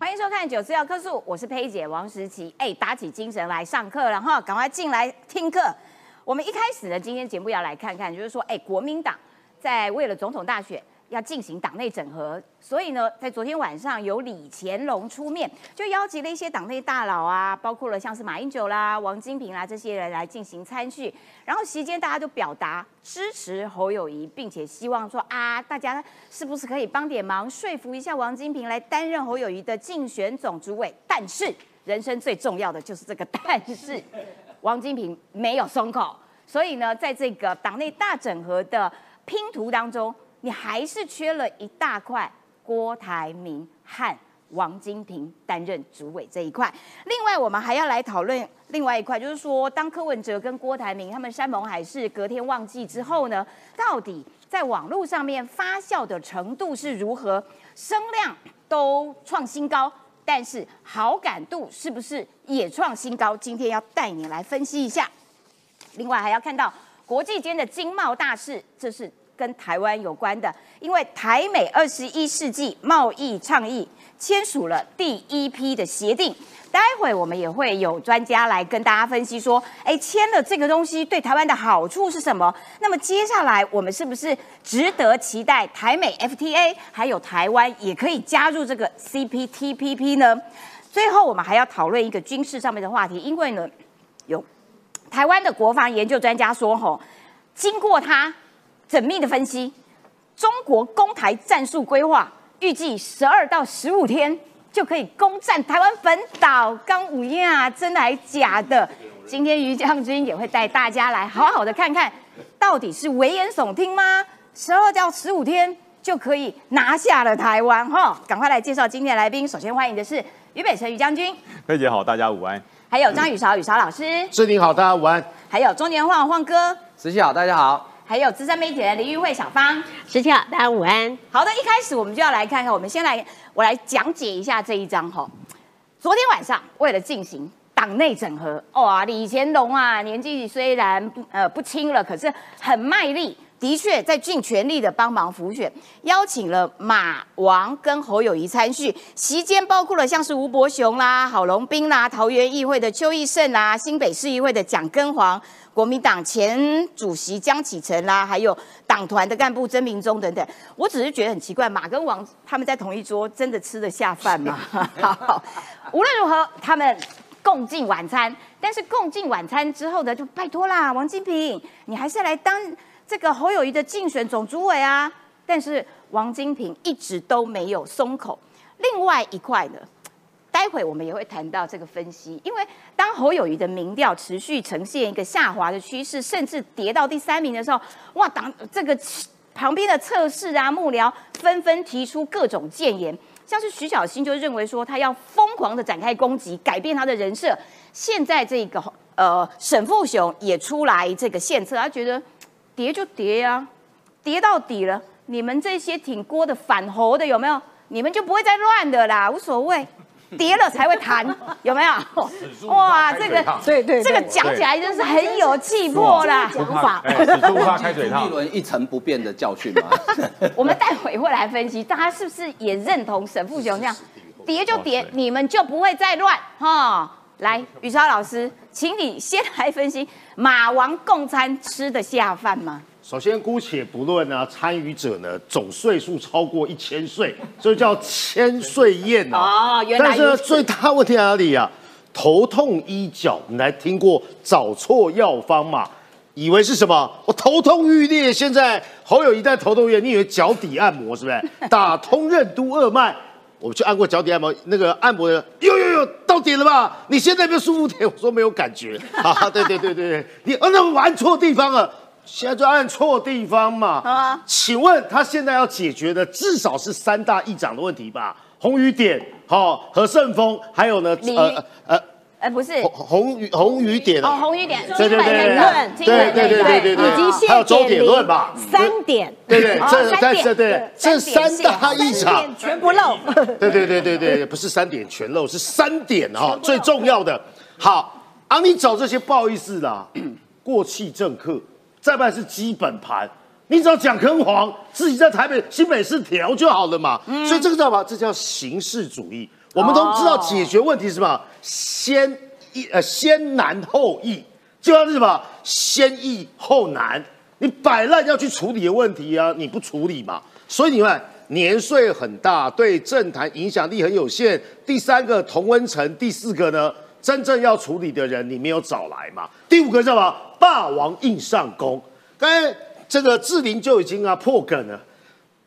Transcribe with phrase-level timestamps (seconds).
[0.00, 2.54] 欢迎收看《九四要客诉》，我是佩姐王时琪。
[2.56, 5.60] 哎，打起精神来上课了哈，赶快进来听课。
[6.24, 9.14] 我们一开始呢，今天节目要来看看，就是说，哎，国民党
[9.60, 10.82] 在为了总统大选。
[11.10, 21.12] 要进行党内整合，所以呢，在昨天晚上由李乾隆出面，就邀集了一些党内大佬啊，包括了像是马英九啦、王金平啦这些人来进行参叙。
[21.44, 30.94] 然后席间大家都表达支持侯友谊，并且希望说啊，大家是不是可以帮点忙，说服一下王金平来担任侯友谊的竞选总主委？
[31.08, 31.52] 但是
[31.84, 34.00] 人生最重要的就是这个但是，
[34.62, 36.14] 王金平没有松口，
[36.46, 38.92] 所以呢，在这个党内大整合的
[39.24, 40.14] 拼图当中。
[40.42, 42.30] 你还是缺了一大块
[42.62, 44.16] 郭台铭和
[44.50, 46.72] 王金平担任主委这一块。
[47.04, 57.42] 另外，我们还要来讨论另外一块，就是说，当柯文哲跟郭台铭他们山盟海誓隔天忘记之后呢，到底在网络上面发酵的程度是如何？
[57.76, 58.36] 声量
[58.68, 59.92] 都创新高，
[60.24, 63.36] 但是好感度是不是也创新高？
[63.36, 65.08] 今天要带你来分析一下。
[65.94, 66.72] 另外，还要看到
[67.06, 69.10] 国际间的经贸大事，这是。
[69.40, 73.88] 跟台湾有关的，因为台美二十一世纪贸易倡议
[74.18, 76.36] 签署了第一批的协定，
[76.70, 82.54] 待会我们也会有专家来跟大家分析说，哎，签了这个东西对台湾的好处是什么？
[82.80, 90.38] 那么接下来我们是不是值得期待台美 FTA，还有台湾也可以加入这个 CPTPP 呢？
[90.92, 93.66] 最后我们还要讨论一个军事上面的话题，因为呢，
[94.26, 94.44] 有
[95.10, 97.00] 台湾的国防研究专家说，吼，
[97.54, 98.34] 经过他。
[98.90, 99.72] 缜密的分析，
[100.34, 104.36] 中国攻台战术规划预计十二到十五天
[104.72, 106.76] 就可以攻占台湾本岛。
[106.84, 108.88] 刚五亚真的还假的？
[109.24, 112.12] 今天于将军也会带大家来好好的看看，
[112.58, 114.24] 到底是危言耸听吗？
[114.56, 117.88] 十二到十五天就可以拿下了台湾？
[117.88, 119.46] 哈，赶快来介绍今天的来宾。
[119.46, 120.16] 首先欢迎的是
[120.54, 121.32] 于北辰于将军，
[121.64, 122.60] 佩姐好，大家午安。
[122.88, 125.24] 还有张雨韶雨韶老师，志玲好，大家午安。
[125.48, 127.89] 还有中年晃晃哥，十七好，大家好。
[128.10, 131.16] 还有资深媒体人林玉慧小芳，十七号，大家午安。
[131.30, 135.24] 好的，一开始我们就要来看看，我们先来，我来讲解一下这一张哈。
[136.00, 143.38] 昨天晚上为了进行党内整合，哇，李乾隆啊，年纪虽然不呃不轻了，可是很卖力。
[143.60, 145.70] 的确，在尽全力的帮忙辅选，
[146.02, 155.40] 邀请了马王跟侯友谊参叙，席间包括了像是吴伯雄啦、郝龙斌啦、桃园议会的邱义胜啦、新北市议会的蒋根煌、
[155.74, 158.56] 国民党前主席江启臣啦，还有
[158.86, 160.46] 党团的干部曾明忠等等。
[160.74, 164.58] 我只是觉得很奇怪，马跟王他们在同一桌，真的吃得下饭吗？
[164.98, 165.42] 好，
[165.92, 166.96] 无论如何，他们
[167.42, 172.58] 共进晚餐，但是共进晚餐之后呢，就拜托啦，王金平，你还是来当。
[173.10, 175.10] 这个侯友谊的竞选总主委啊，
[175.44, 178.38] 但是王金平一直都没有松口。
[178.78, 179.80] 另外一块呢，
[180.52, 187.80] 待会我们也会谈到这个分析，因为当侯友谊的民调持续呈现一个下滑的趋势，甚至跌到第三名的时候，
[188.12, 188.96] 哇，党这个
[189.52, 197.58] 旁边的测试啊幕僚纷纷提出各种谏言，像是徐小新就认为说他要疯狂的展开攻击，改变他的人设。
[197.92, 198.80] 现在这个
[199.16, 202.22] 呃沈富雄也出来这个献策，他觉得。
[202.80, 203.66] 跌就跌呀，
[204.24, 204.98] 跌到底了。
[205.26, 207.60] 你们这些挺锅的反猴的有没有？
[207.88, 209.86] 你们就不会再乱的啦，无所谓。
[210.38, 211.26] 跌了才会弹，
[211.62, 212.68] 有没有？
[212.68, 216.50] 哇，这个对对，这个讲起来真是很有气魄啦。
[216.54, 217.02] 讲法，
[217.48, 218.24] 不怕开水烫。
[218.24, 219.90] 一轮一成不变的教训吗？
[220.56, 223.94] 我们待会会来分析，大家是不是也认同沈富雄这样？
[224.46, 227.10] 跌就跌，你们就不会再乱哈。
[227.38, 232.80] 来，雨超老师，请你先来分析马王共餐吃得下饭吗？
[233.02, 239.80] 首先，姑且不论呢，参与者呢总岁数超过一千岁，所以叫千岁宴啊。
[239.80, 241.70] 哦，原来但是最大问题在哪里啊？
[242.14, 245.86] 头痛医脚，你来听过找错药方嘛？
[246.32, 247.12] 以为是什么？
[247.26, 251.68] 我头痛欲裂，现在好友一旦头痛医你以为脚底按摩是不是？
[251.68, 253.14] 打通任督二脉。
[253.60, 256.96] 我们去按过脚底按摩，那个按摩的，呦呦呦，到点了吧？
[257.08, 258.10] 你现在有没有舒服点？
[258.10, 258.98] 我说没有感觉。
[259.22, 261.92] 啊，对对对对对，你按那按错地方了，
[262.24, 264.00] 现在就按错地方嘛。
[264.02, 268.34] 啊，请问他现在要解决的至少是三大议长的问题吧？
[268.58, 272.09] 红雨点，好，和盛峰，还有呢，呃呃。
[272.40, 283.18] 哎，不是红雨红雨点啊，红雨点金粉评论，对对对对对对，以及还有周点论吧，三点，对对，这三点对这三大一场全不漏，
[283.58, 287.38] 对对对对对，不是三点全漏，是三点哈，最重要的。
[287.78, 290.06] 好啊，你找这些不好意思啦，
[290.64, 291.60] 过气政客，
[292.00, 293.28] 再然是基本盘，
[293.66, 298.02] 你只要讲坑黄，自己在台北新北市调就好了嘛，所以这个叫什么？
[298.04, 299.46] 这叫形式主义。
[299.74, 301.40] 我们都知道解决问题是什么？
[301.62, 302.38] 先
[302.72, 304.42] 易呃先难后易，
[304.80, 307.22] 就像是什么先易后难。
[307.58, 310.42] 你摆烂要去处理的问题啊，你不处理嘛？
[310.66, 314.60] 所以你看年岁很大，对政坛影响力很有限。
[314.86, 319.48] 第三个同温层，第四个呢，真正要处理的人你没有找来嘛？
[319.68, 320.34] 第五个叫什么？
[320.58, 322.00] 霸王硬上弓。
[322.38, 322.74] 刚才
[323.08, 324.98] 这个志玲就已经啊破梗了。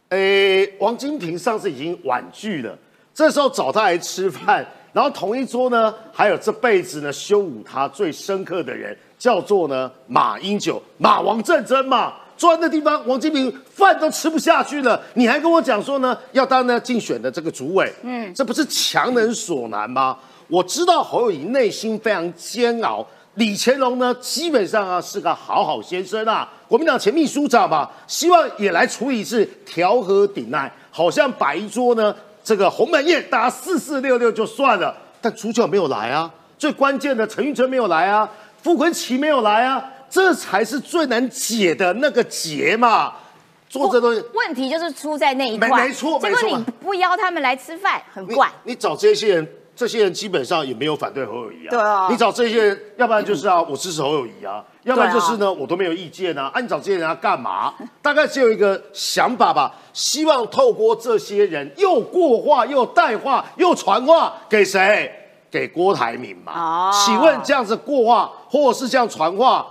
[0.10, 2.78] 诶，王金平上次已经婉拒了，
[3.14, 12.14] 这时候找他来吃饭，然后同一桌呢，还有这辈子呢羞辱他最深刻的人，叫做呢马英九，马王战争嘛。
[12.36, 20.18] 坐在那地方，王金平饭都吃不下去了，你还跟我讲说呢，要当呢竞选的这个主委，嗯，这不是强人所难吗？
[20.48, 23.06] 我知道侯友谊内心非常煎熬。
[23.36, 38.30] 李乾隆呢，基本上啊是个好好先生啊，国民党前秘书长嘛，希望也来处理一次调和顶难，好像摆一桌呢这个鸿门宴，大家四四六六就算了，但主角没有来啊，最关键的陈玉珍没有来啊，
[38.62, 43.14] 傅昆奇没有来啊，这才是最难解的那个结嘛，
[43.70, 44.22] 做这东西。
[44.34, 48.52] 问题就是出在那一块，没没错结果你不邀他们来吃饭，很你怪。
[48.64, 51.70] 你找这些人，这些人基本上也没有反对侯友谊啊。
[51.70, 56.52] 对啊你找这些人，要不然就是啊，我支持侯友谊啊，要不然就是呢，我都没有意见啊。
[56.54, 57.74] 啊，你找这些人要干嘛？
[58.02, 65.12] 大概只有一个想法吧，希望透过这些人又过话又带话又传话给谁？
[65.50, 66.52] 给郭台铭嘛。
[66.56, 69.68] 哦请问这样子过话或者是这样传话，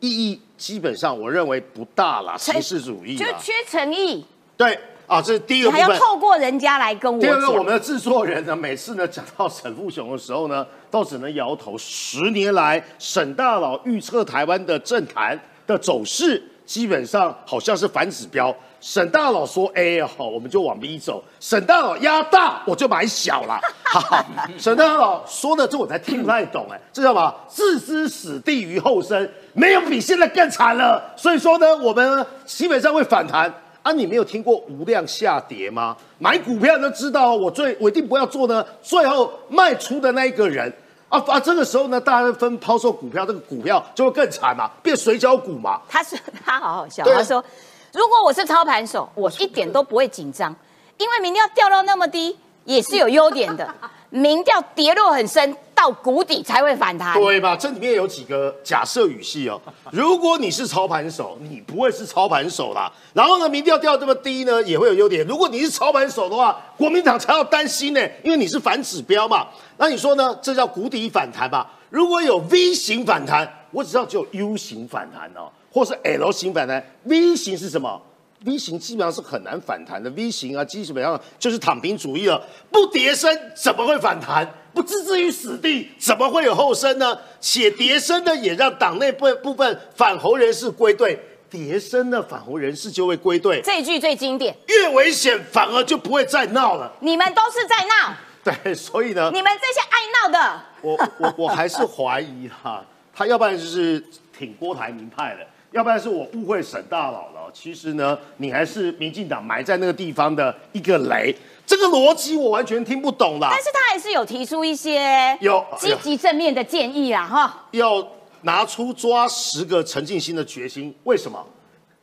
[0.00, 3.26] 意义基本上我认为不大啦，形式主义啦。
[3.26, 4.24] 就缺诚意，
[4.56, 5.86] 对啊，这是第一你个部分。
[5.86, 11.76] 还要透过人家来跟我第二个，我们的制作人呢，每次呢讲到沈富雄的时候呢，都只能摇头。
[11.78, 18.54] 十年来，沈大佬预测台湾的政坛的走势，基本上好像是反指标。
[18.80, 23.58] 沈大佬说 A 好，我们就往 B 走；沈大佬压大，我就买小了。
[23.84, 24.24] 好，
[24.58, 27.34] 沈大佬说的这我才听不太懂哎，这叫什么？
[27.48, 31.02] 置之死地于后生，没有比现在更惨了。
[31.16, 33.52] 所以说呢，我们呢基本上会反弹。
[33.86, 35.96] 啊，你没有听过无量下跌吗？
[36.18, 40.72] 买股票都知道，我最我一定不要做呢，最后卖出的那一个人
[41.08, 41.38] 啊啊！
[41.38, 45.80] 这个时候呢，大家分抛售股票，这个股票就会更惨嘛，变水饺股嘛。
[45.88, 47.44] 他说他好好笑，啊他说
[47.92, 50.52] 如果我是操盘手，我一点都不会紧张，
[50.98, 52.36] 因为明天要掉到那么低
[52.66, 53.66] 也是有优点的，
[54.10, 57.14] 民调跌落很深到谷底才会反弹。
[57.14, 57.56] 对吧？
[57.56, 59.58] 这里面有几个假设语系哦。
[59.90, 62.92] 如果你是操盘手，你不会是操盘手啦。
[63.14, 65.26] 然后呢，民调掉这么低呢，也会有优点。
[65.26, 69.46] 如果你是操盘手的话，国民党才要担心呢，因为你是反指标嘛。
[69.78, 70.36] 那你说呢？
[70.42, 71.70] 这叫谷底反弹吧？
[71.90, 76.84] 如果有 V 型反弹，我只知道只有 U 型反弹哦，或是 L 型反弹。
[77.04, 78.00] V 型是什么
[78.46, 82.40] ？V 型基本上是很难反弹的，V 型啊，基本上就是躺平主义了。
[82.70, 84.48] 不跌升怎么会反弹？
[84.72, 87.18] 不置之于死地，怎么会有后升呢？
[87.40, 91.18] 且跌升呢，也让党内部部分反侯人士归队，
[91.50, 96.92] 叠升呢，反红人士就会归队，这一句最经典，越危险反而就不会再闹了。
[97.00, 98.14] 你们都是在闹，
[98.44, 102.84] 对，所以呢，你们这些爱闹的，我我我还是怀疑哈，
[103.14, 103.98] 他要不然就是
[104.38, 107.50] 挺郭台铭派的，要不然是我误会沈大佬了。
[107.52, 111.34] 其实呢，你还是民进党埋在那个地方的一个雷，
[111.66, 113.62] 这个逻辑我完全听不懂啦但。
[113.62, 117.66] 是他还是有提出一些有积极正面的建议啊，哈。
[117.72, 118.02] 要
[118.42, 121.44] 拿出抓十个陈进兴的决心，为什么？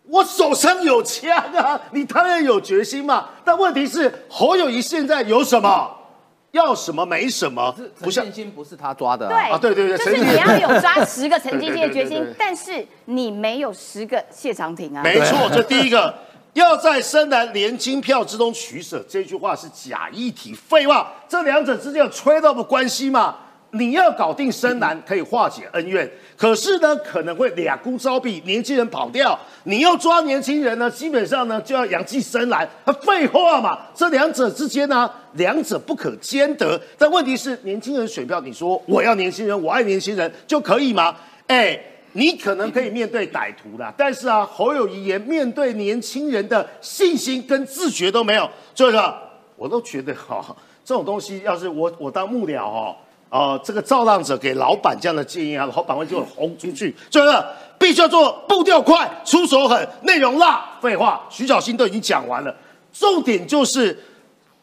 [0.08, 3.30] 我手上有枪啊，你当然有决心嘛。
[3.44, 5.90] 但问题是，侯友谊现在有什么？
[6.54, 9.28] 要什么没什么，不是陈信心不是他抓的、
[9.60, 15.04] 对对对对就是你要有抓十个陈金金的 决心但是你没有十个谢长廷啊。
[15.04, 16.14] 没错，这第一个。
[16.54, 23.38] 要在深蓝连金票之中取舍，这句话是假议题，废话，这两者之间有 trade off 关系吗？
[23.74, 29.38] 你要搞定深蓝可以化解恩怨，可是呢，可能会俩孤招毙，年轻人跑掉。
[29.66, 32.68] 你要抓年轻人呢，基本上呢就要养济深蓝，
[33.02, 36.80] 废话嘛，这两者之间呢， 两者不可兼得。
[36.98, 41.16] 但问题是，年轻人选票，你说我要年轻人，我爱年轻人就可以吗？
[41.48, 41.80] 哎。
[42.16, 49.12] 你可能可以面对歹徒啦，但是啊，侯友谊连面对年轻人的信心跟自觉都没有，所以说，
[49.56, 52.96] 我都觉得哈、这种东西要是我我当幕僚哦，
[53.34, 57.44] 哦，这个造浪者给老板这样的建议啊，老板会就轰出去，所以呢
[57.80, 60.64] 必须要做步调快、出手狠、内容辣。
[60.80, 62.56] 废话，徐小新都已经讲完了，
[62.94, 63.98] 重点就是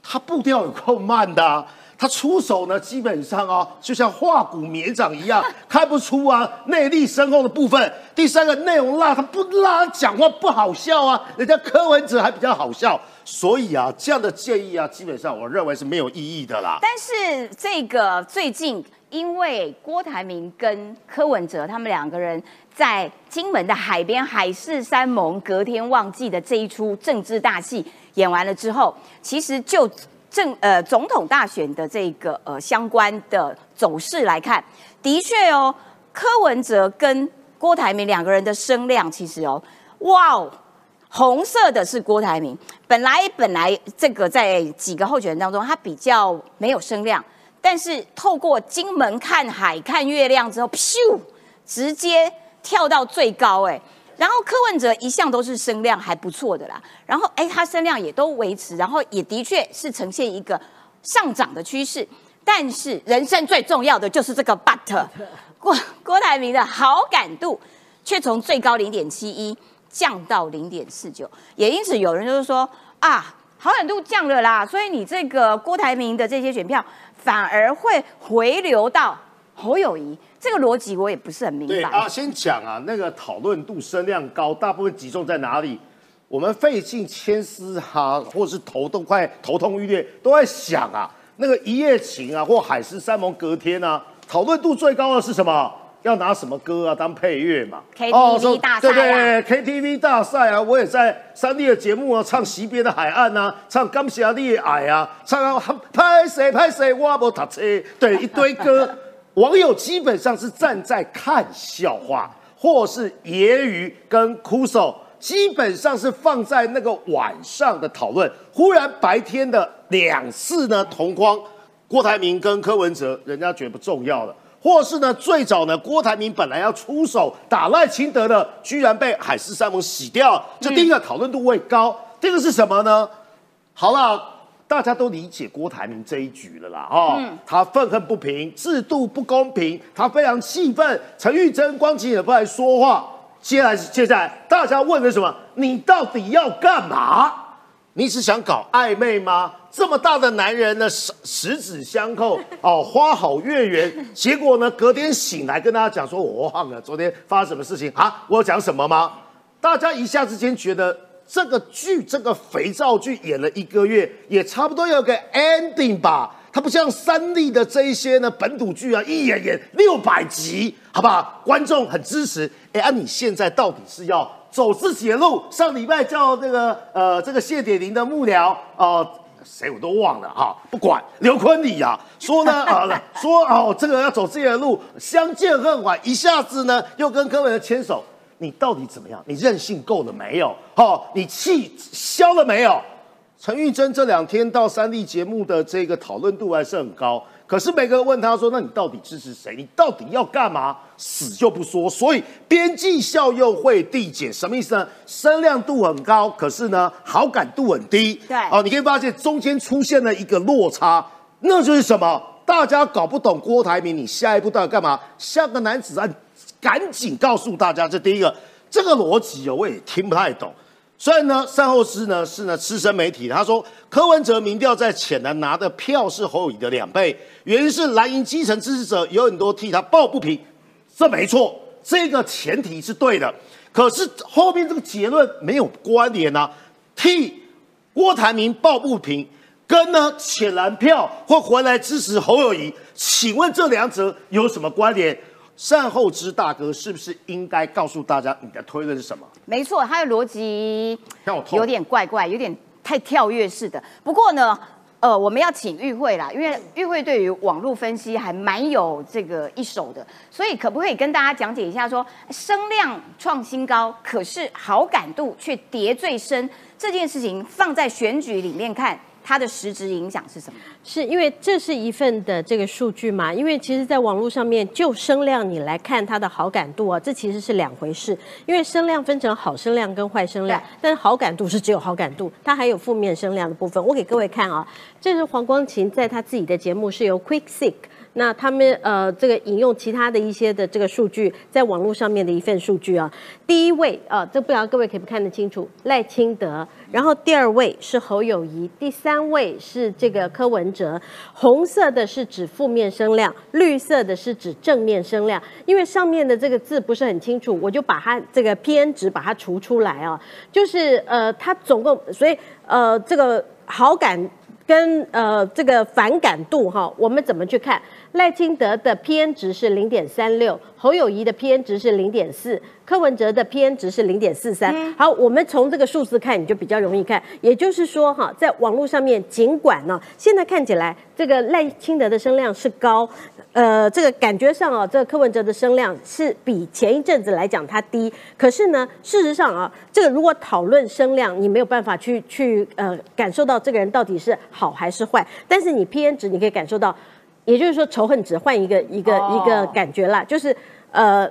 [0.00, 1.67] 他步调有够慢的、啊。
[2.00, 7.92] 他出手呢，基本上啊，就像化骨绵掌一样， 看不出啊内力深厚的部分。
[8.14, 16.78] 第三个内容辣，他不辣，讲话不好笑啊，人家柯文哲还比较好笑，所以啊，这样的建议啊，基本上我认为是没有意义的啦。
[16.80, 22.42] 但是这个最近，因为郭台铭跟柯文哲他们两个人
[22.75, 29.87] 在金门的海边海誓山盟，隔天忘记的这一出政治大戏演完了之后，其实就
[30.31, 34.65] 政呃总统大选的这个呃相关的走势来看，
[35.03, 35.75] 的确哦，
[36.13, 39.63] 柯文哲跟郭台铭两个人的声量其实哦，
[39.99, 40.51] 哇哦。
[41.13, 42.57] 红色的是郭台铭，
[42.87, 47.25] 本来本来这个在几个候选人当中，他比较没有声量，
[47.61, 51.19] 但是透过金门看海看月亮之后，咻，
[51.67, 52.33] 直接
[52.63, 53.83] 跳到最高哎。
[54.21, 60.61] 然后柯文哲一向都是声量还不错的啦，然后哎他声量也都维持，然后也的确是呈现一个
[61.03, 62.07] 上涨的趋势。
[62.45, 65.09] 但是人生最重要的就是这个 but，
[65.59, 65.75] 郭
[66.05, 67.59] 郭台铭的好感度
[68.05, 69.57] 却从最高零点七一。
[69.93, 72.59] 降到零点四九，也因此有人就是说
[73.00, 76.85] 啊，好感度降了啦，所以你这个郭台铭的这些选票
[77.17, 79.19] 反而会回流到
[79.57, 81.89] 侯友谊，这个逻辑我也不是很明白。
[81.91, 85.79] 啊，先讲啊，那个讨论度声量高，大部分集中在哪里？
[86.29, 95.71] 我们费尽千丝哈，或者是头都快头痛欲裂，都在想啊，那个一夜情啊，或海誓山盟隔天啊，讨论度最高的是什么？
[96.03, 99.43] 要拿什么歌啊当配乐嘛？KTV 大赛啊！
[99.43, 100.63] 对对，KTV 大赛啊！
[100.63, 107.61] 我也在三立的节目啊，唱《西边的海岸》啊，唱《刚下的爱》啊，唱啊拍谁拍谁我不搭车，
[107.99, 108.97] 对一堆歌，
[109.41, 118.31] 网友基本上是站在看笑话，或是揶揄跟哭手，基本上是放在那个晚上的讨论。
[118.53, 121.41] 忽然白天的两次呢同框，
[121.89, 124.37] 郭台铭跟柯文哲，人家觉得不重要了。
[124.63, 130.45] 或是呢，最早呢，郭台铭本来要出手打赖清德的，居然被海誓山盟洗掉。
[130.61, 131.99] 这第一个讨论度会高。
[132.21, 133.09] 第二个是什么呢？
[133.73, 134.23] 好了，
[134.71, 141.00] 大家都理解郭台铭这一局了啦，哈，他愤恨不平，制度不公平，他非常气愤。
[141.19, 143.05] 陈玉珍、光景也不来说话。
[143.41, 145.35] 接下来，接下来大家问的什么？
[145.57, 147.35] 你到底要干嘛？
[147.95, 149.53] 你是想搞暧昧吗？
[149.73, 154.15] 这么大的男人呢，十十指相扣哦，花好月圆。
[154.15, 158.23] 结果呢，隔天醒来跟大家讲说，我忘了昨天发生什么事情啊？
[158.29, 159.11] 我有讲什么吗？
[159.61, 160.97] 大家一下之间觉得
[161.33, 166.35] 这个剧，这个肥皂剧演了一个月，也差不多有个 ending 吧。
[166.53, 171.41] 它不像三立的这一些呢本土剧啊，一演演六百集，好不好？
[171.45, 172.51] 观众很支持。
[172.73, 175.41] 哎，啊，你现在到底是要走自己的路？
[175.51, 179.09] 上礼拜叫这个呃这个谢点玲的幕僚哦。
[179.43, 182.87] 谁我都忘了哈，不管刘坤礼呀，说呢啊，
[183.23, 188.05] 说哦，这个要走自己的路，相见恨晚，一下子呢又跟柯文哲牵手，
[188.43, 189.23] 你到底怎么样？
[189.27, 190.57] 你任性够了没有？
[190.75, 192.81] 哈，你气消了没有？
[193.39, 197.23] 陈玉珍这两天到三立节目的这个讨论度还是很高。
[197.47, 199.55] 可是每个人问他说：“那你到底支持谁？
[199.57, 204.87] 你到底要干嘛？”死就不说，所以边际效用会递减，什么意思呢？
[205.07, 208.15] 声量度很高，可是呢好感度很低。
[208.29, 211.05] 对，哦，你可以发现中间出现了一个落差，
[211.41, 212.23] 那就是什么？
[212.47, 215.01] 大家搞不懂郭台铭，你下一步到底干嘛？
[215.19, 216.13] 像个男子汉，
[216.61, 218.35] 赶紧告诉大家，这第一个，
[218.71, 220.52] 这个逻辑哦，我也听不太懂。
[220.99, 230.38] 所以呢，善后师呢是呢资深媒体，他说柯文哲民调在浅南拿的票是侯友谊的两倍，原因是蓝营基层支持者有很多替他抱不平，
[230.95, 233.35] 这没错，这个前提是对的。
[233.73, 236.50] 可是后面这个结论没有关联啊，
[236.95, 237.43] 替
[237.95, 239.26] 郭台铭抱不平，
[239.67, 245.19] 跟呢浅蓝票会回来支持侯友谊，请问这两者有什么关联？
[245.61, 249.26] 善后之大哥是不是应该告诉大家你的推论是什么？
[249.45, 250.99] 没错，他的逻辑
[251.52, 253.83] 有点怪怪，有点太跳跃式的。
[254.02, 254.59] 不过呢，
[255.00, 266.49] 呃，我们要请玉慧啦，因为玉慧对于网络分析还蛮有这个一手的，所以可不可以跟大家讲解一下，说声量创新高，可是好感度却跌最深
[266.79, 268.99] 这件事情，放在选举里面看。
[269.31, 270.59] 它的实质影响是什么？
[270.83, 273.33] 是因为这是一份的这个数据嘛？
[273.33, 278.19] 因为其实，在网络上面，就声量你来看它的好感度啊，这其实是两回事。
[278.45, 283.81] 因为声量分成好声量跟坏声量，但是好感度是只有好感度，它还有负面声量的部分。
[283.87, 284.67] 我给各位看啊，
[285.01, 287.75] 这是黄光琴在他自己的节目是由 Quick Sick。
[288.14, 293.11] 那他们呃这个引用其他的一些的这个数据，在网络上面的一份数据啊，
[293.47, 301.00] 第一位啊，这不知道各位可不看得清楚，赖清德，然后第二位是侯友谊，第三位是这个柯文哲，
[301.33, 312.37] 红色的是指负面声量，绿色的是指正面声量，因为上面的这个字不是很清楚，我就把它这个 PN 值把它除出来啊，就是呃它总共所以
[312.67, 314.29] 呃这个好感。
[314.71, 317.83] 跟呃这个反感度哈，我们怎么去看？
[318.12, 324.93] 赖清德的 PN 值是零点三六，侯友谊的 PN 值是零点四，柯文哲的 PN 值是零点四三。
[324.95, 327.23] 好，我们从这个数字看，你就比较容易看。
[327.40, 333.09] 也就是说哈，在网络上面，尽管呢，现在看起来这个赖清德的声量是高。
[333.52, 346.95] 呃，这个感觉上啊，这个柯文哲的声量是比前一阵子来讲它低，可是呢，事实上啊，这个如果讨论声量，你没有办法去去呃感受到这个人到底是好还是坏，但是你 PN 值你可以感受到，
[347.50, 350.54] 也就是说仇恨值换一个一个一个感觉啦，就是
[350.92, 351.28] 呃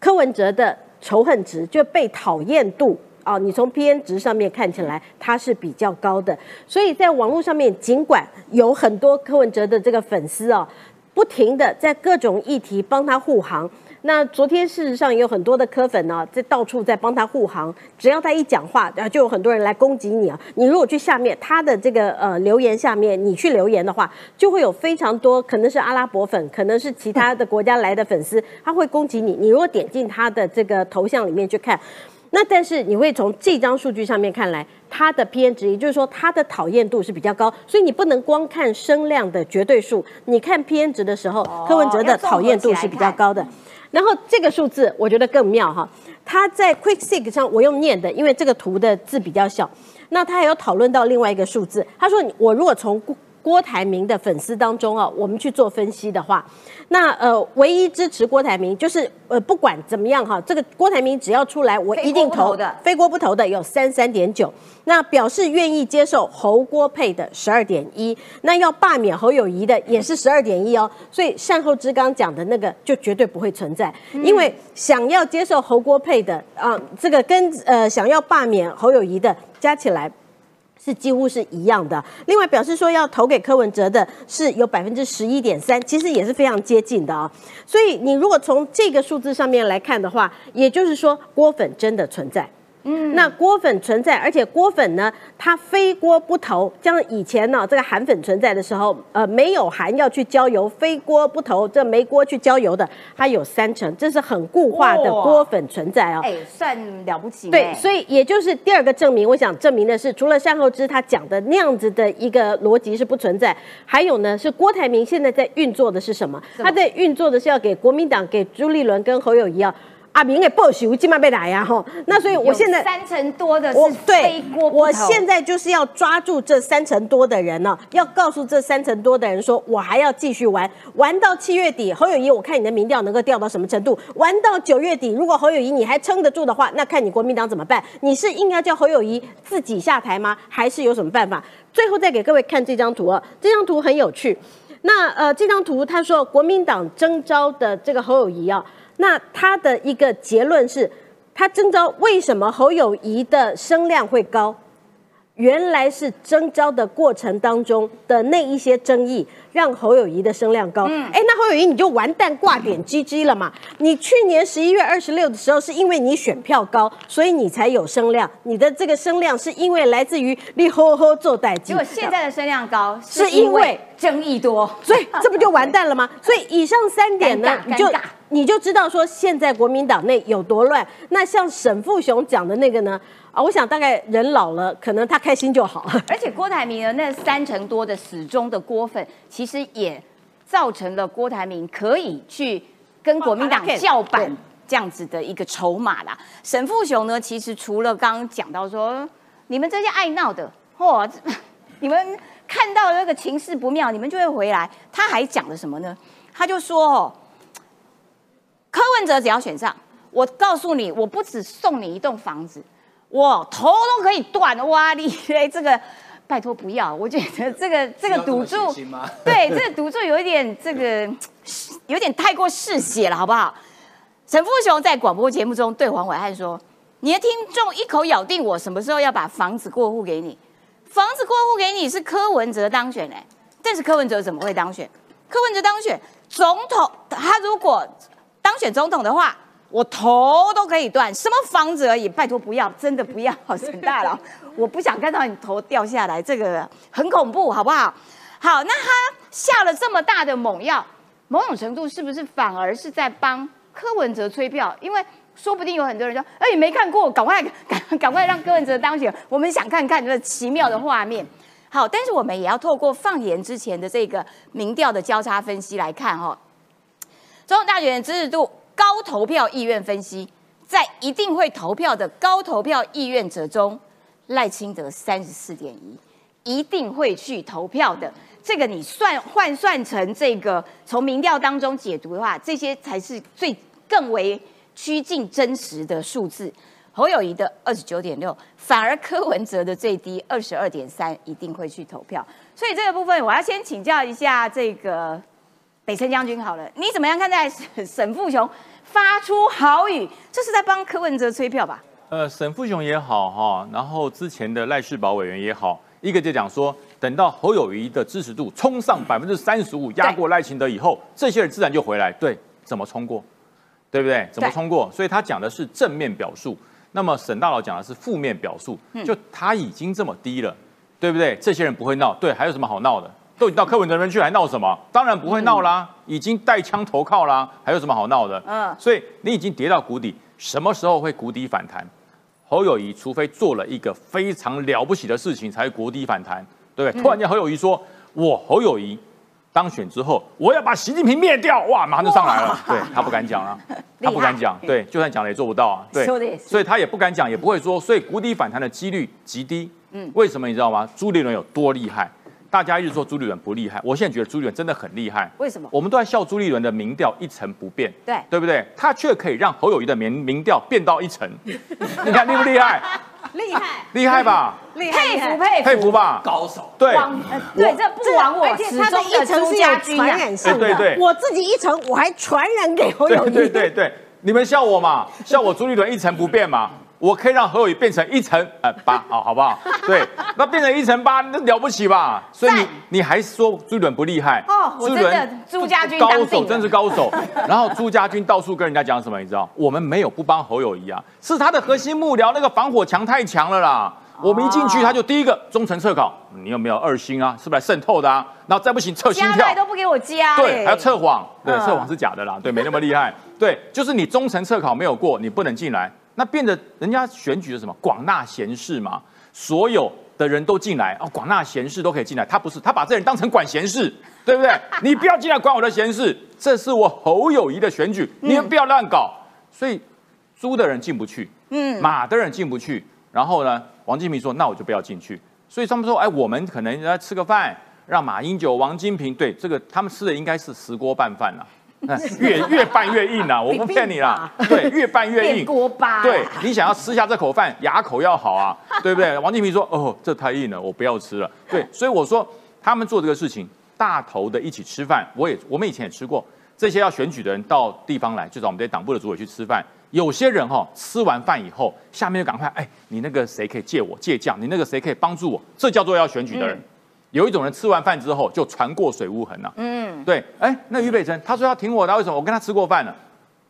[0.00, 10.68] 柯文哲的仇恨值就被讨厌度啊，你从 PN 值上面看起来它是比较高的，所以在网络上面尽管有很多柯文哲的这个粉丝啊。
[11.14, 13.68] 不停的在各种议题帮他护航。
[14.02, 17.74] 那昨天事实上也有很多的科粉呢，在到处在帮他护航。
[17.98, 20.38] 只要他一讲话，然后就有很多人来攻击你啊。
[20.54, 29.32] 你如果去下面他的这个呃留言下面，你去留言的话，就会有非常多可能是阿拉伯粉，可能是其他的国家来的粉丝，他会攻击你。
[29.32, 31.78] 你如果点进他的这个头像里面去看。
[32.30, 43.46] 那但是你会从这张数据上面看来，它的 PN 值，也就是说它的讨厌度是比较高，所以你不能光看声量的绝对数，你看 PN 值的时候，柯文哲的讨厌度是比较高的。
[43.90, 45.88] 然后这个数字我觉得更妙哈，
[46.24, 49.68] 他在 QuickSig 上我用念的，因为这个图的字比较小。
[50.10, 53.00] 那他还有讨论到另外一个数字，他说我如果从
[53.48, 56.44] 郭台铭的粉丝当中啊，我们去做分析的话，
[56.88, 64.52] 那呃，唯一支持郭台铭就是呃，不管怎么样哈，这个郭台铭只要出来，我一定投的，非郭不投的有三三点九，
[64.84, 73.90] 那表示愿意接受侯郭配的十二点一，那要罢免侯友谊的也是十二点一哦，所以善后之刚讲的那个就绝对不会存在，
[74.22, 80.12] 因为想要接受侯郭配的啊，这个跟呃想要罢免侯友谊的加起来。
[80.88, 82.02] 是几乎是一样的。
[82.24, 87.30] 另外表示说要投给柯文哲的是有百分之十一点三，其实也是非常接近的啊。
[87.66, 92.48] 所以你如果从这个数字上面来看的话，也就是说郭粉真的存在。
[92.88, 96.72] 嗯，那锅粉存在，而且锅粉呢，它非锅不投。
[96.80, 106.20] 像以前呢，这个韩粉存在的时候，呃，没有韩要去浇油，非锅不投，这没锅去浇油的，它有三成，这是很固化的锅粉存在啊。
[106.24, 107.50] 哎，算了不起。
[107.50, 116.42] 对，所以也就是第二个证明，我想证明的是，除了善后之他讲的那样子的一个逻辑是不存在，还有呢，是郭台铭现在在运作的是什么？
[116.56, 119.74] 他在运作的是要给国民党、给朱立伦跟侯友谊啊。
[120.12, 121.64] 阿明给报仇，今晚被打呀！
[121.64, 131.92] 哈，那所以我现在三成多的是非锅我现在就是要抓住这三成多的人呢，要告诉这三成多的人说，我还要继续玩，玩到七月底。
[131.92, 133.96] 侯友谊，我看你的民调能够掉到什么程度？
[134.16, 137.82] 玩到九月底，如果侯友谊你还撑得住的话，那看你国民党怎么办？
[138.00, 140.36] 你是硬要叫侯友谊自己下台吗？
[140.48, 141.44] 还是有什么办法？
[141.72, 144.36] 最后再给各位看这张图啊，这张图很有趣。
[144.82, 148.64] 那呃，这张图他说国民党征召的这个侯友谊啊。
[148.98, 150.90] 那他的一个结论是，
[151.34, 154.54] 他征召为什么侯友谊的声量会高？
[155.36, 160.82] 原来是征召的过程当中的那一些争议，让侯友谊的声量高。
[160.86, 163.52] 哎，那侯友谊你就完蛋挂点 GG 了嘛？
[163.78, 168.28] 你去年十一月二十六的时候，是因为你选票高，所以你才有声量。
[168.42, 171.72] 你的这个声量是因为来自于你吼吼做代机。
[171.72, 176.10] 结果现在的声量高，是因为争议多， 所以这不就完蛋了吗？
[176.20, 177.88] 所以以上三点呢，你就
[178.30, 180.86] 你就知道说现在国民党内有多乱。
[181.10, 183.00] 那像沈富雄讲的那个呢？
[183.32, 185.86] 啊，我想大概人老了，可能他开心就好。
[186.08, 190.02] 而且郭台铭的那三成多的始终的郭粉，其实也
[190.46, 192.62] 造成了郭台铭可以去
[193.02, 194.36] 跟国民党叫板
[194.66, 196.18] 这样子的一个筹码啦。
[196.42, 199.08] 沈富雄呢，其实除了刚刚讲到说，
[199.46, 201.08] 你们这些爱闹的，嚯，
[201.80, 204.68] 你们看到那个情势不妙，你们就会回来。
[204.90, 205.96] 他还讲了什么呢？
[206.32, 207.12] 他就说哦，
[208.78, 209.74] 柯文哲只要选上，
[210.12, 212.62] 我告诉你，我不止送你一栋房子。
[213.08, 214.94] 我头都可以断哇！
[214.94, 215.08] 你
[215.50, 215.80] 这个
[216.28, 218.72] 拜托不要，我觉得这个这个赌注，
[219.24, 221.10] 对，这个赌注有一点这个
[221.88, 223.52] 有点太过嗜血了，好不好？
[224.28, 226.60] 陈富雄在广播节目中对黄伟汉说
[227.00, 230.38] ：“你的听众一口咬定我什么时候要把房子过户给你？
[230.84, 233.26] 房子过户给你是柯文哲当选哎，
[233.60, 234.88] 但是柯文哲怎么会当选？
[235.28, 237.84] 柯文哲当选总统他如果
[238.42, 239.36] 当选总统的话，
[239.70, 244.18] 我头都可以断，什么房子而已，拜托不要，真的不要，沈大佬，
[244.56, 247.92] 我不想看到你头掉下来，这个很恐怖，好不好？
[248.40, 248.90] 好，那他
[249.30, 250.84] 下了这么大的猛药，
[251.28, 254.74] 某种程度是不是反而是在帮柯文哲催票？
[254.80, 261.26] 因为说不定有很多人说，哎，没看过，赶快赶 赶快让柯文哲当选，我们想看看这个奇妙的画面。
[261.70, 266.36] 好，但是我们也要透过放言之前的这个民调的交叉分析来看哈，
[267.48, 270.28] 总统大选支持度高投票意愿分析，
[270.66, 273.80] 在一定会投票的高投票意愿者中，
[274.26, 275.98] 赖清德三十四点一，
[276.44, 278.12] 一定会去投票的。
[278.44, 283.56] 这个你算换算成这个从民调当中解读的话，这些才是最
[283.88, 284.38] 更为
[284.76, 286.52] 趋近真实的数字。
[286.92, 292.26] 侯友谊的二十九点六，反而柯文哲的最低二十二点三，一定会去投票。
[292.54, 295.18] 所以这个部分，我要先请教一下这个
[295.88, 298.46] 北辰将军好了，你怎么样看待沈富雄
[298.84, 300.06] 发出豪语？
[300.30, 301.82] 这是在帮柯文哲催票吧？
[302.10, 312.12] 呃，沈富雄也好哈，然后之前的赖世宝委员也好，一个就讲说，等到侯友谊的支持度冲上百分之三十五，压过赖清德以后，这些人自然就回来。
[312.20, 313.24] 对，怎么冲过？
[313.90, 314.28] 对不对？
[314.30, 314.90] 怎么冲过？
[314.92, 316.54] 所以他讲的是正面表述。
[316.92, 320.54] 那么沈大佬讲的是负面表述，就他已经这么低了，
[321.00, 321.34] 对不对？
[321.40, 323.10] 这些人不会闹，对，还有什么好闹的？
[323.38, 324.78] 都已经到柯文哲那边去，还闹什么？
[324.90, 328.42] 当然不会闹啦，已经带枪投靠啦，还有什么好闹的？
[328.46, 331.86] 嗯，所以你已经跌到谷底，什么时候会谷底反弹？
[332.48, 337.02] 侯友谊除非做了一个非常了不起的事情，才会谷底反弹，对不对？
[337.02, 337.80] 突然间侯友谊说
[338.14, 338.98] ：“我侯友谊。”
[339.50, 342.56] 当选之后，我要把习近平灭掉，哇，马上就上来了。
[342.68, 343.58] 对他不敢讲啊，
[344.00, 346.04] 他不敢讲，对，就算讲了也做不到啊，对，
[346.38, 349.68] 所以他也不敢讲，也不会说，所以谷底反弹的几率极低。
[349.90, 350.88] 嗯，为什么你知道吗？
[350.94, 352.08] 朱立伦有多厉害？
[352.50, 355.30] 大家一直说朱立伦不厉害，我现在觉得朱立伦真的很厉害。
[355.38, 355.68] 为什么？
[355.70, 358.66] 我们都在笑朱立伦的民调一成不变，对，对不对？
[358.76, 362.80] 他却可以让侯友谊的民民调变到一成， 你看厉不厉害？
[363.34, 363.60] 厉害，
[363.92, 364.56] 厉害吧？
[364.74, 366.22] 佩服佩服佩服吧？
[366.24, 366.72] 高手。
[366.78, 366.94] 对，
[367.54, 373.30] 对，这不枉我始终的朱家军传染性对对，我自己一层，我还传染给侯友谊。
[373.30, 375.06] 对对对，你们笑我嘛？
[375.26, 376.70] 笑我朱立伦一成不变嘛？
[376.98, 379.58] 我可以让何伟变成一层呃八， 好好不好？
[379.86, 380.06] 对，
[380.36, 382.22] 那变成一层八，那了不起吧？
[382.32, 384.42] 所以你你还说朱立伦不厉害？
[384.48, 387.10] 哦，我真的朱家军高手，真是高手。
[387.48, 389.18] 然后朱家军到处跟人家讲什么？
[389.20, 389.48] 你知道？
[389.54, 393.92] 我们没有不帮侯友谊啊，是他的核心幕僚那个防火墙太强了啦。
[394.20, 397.36] 我们一进去他就第一个忠诚测考，你有没有二星啊？
[397.40, 398.26] 是不是来渗透的啊？
[398.48, 400.36] 然后再不行测心跳，都不给我加。
[400.36, 403.14] 对，还要测谎，对，测谎是假的啦，对，没那么厉害。
[403.38, 405.88] 对，就是你忠诚测考没有过，你不能进来。
[406.18, 409.00] 那变得人家选举的什么广纳贤士嘛，
[409.32, 412.26] 所有的人都进来哦，广纳贤士都可以进来。
[412.26, 414.50] 他不是，他把这人当成管闲事，对不对？
[414.82, 419.14] 你不要进来管我的闲事，这是我侯友谊的选举，你们不要乱搞。
[419.52, 419.80] 所以
[420.34, 422.84] 猪的人进不去，嗯，马的人进不去。
[423.12, 425.20] 然后呢，王金平说，那我就不要进去。
[425.48, 431.46] 所以他们说，哎，我们可能来吃个饭，让马英九、王金平对这个他们吃的应该是石锅拌饭了。
[432.18, 433.40] 越越拌越硬啊！
[433.42, 435.44] 我不骗你啦，对，越拌越硬。
[435.46, 436.02] 锅巴。
[436.02, 439.16] 对你想要吃下这口饭，牙口要好啊， 对不对？
[439.18, 442.26] 王金平说：“哦，这太硬了，我不要吃了。”对，所以我说
[442.60, 446.24] 他们做这个事情，大头的一起吃饭，我也我们以前也吃过。
[446.56, 449.64] 这些要选举的人到地方来，就找我们这些党部的主委去吃饭。
[449.92, 454.36] 有些人哈，吃完饭以后，下面就赶快哎，你那个谁可以借我借将？
[454.40, 455.40] 你那个谁可以帮助我？
[455.56, 456.60] 这叫做要选举的人。
[457.10, 459.52] 有一种人吃完饭之后就船过水无痕了。
[459.56, 462.16] 嗯，对，哎，那俞北辰他说要挺我的，为什么？
[462.16, 462.94] 我跟他吃过饭了。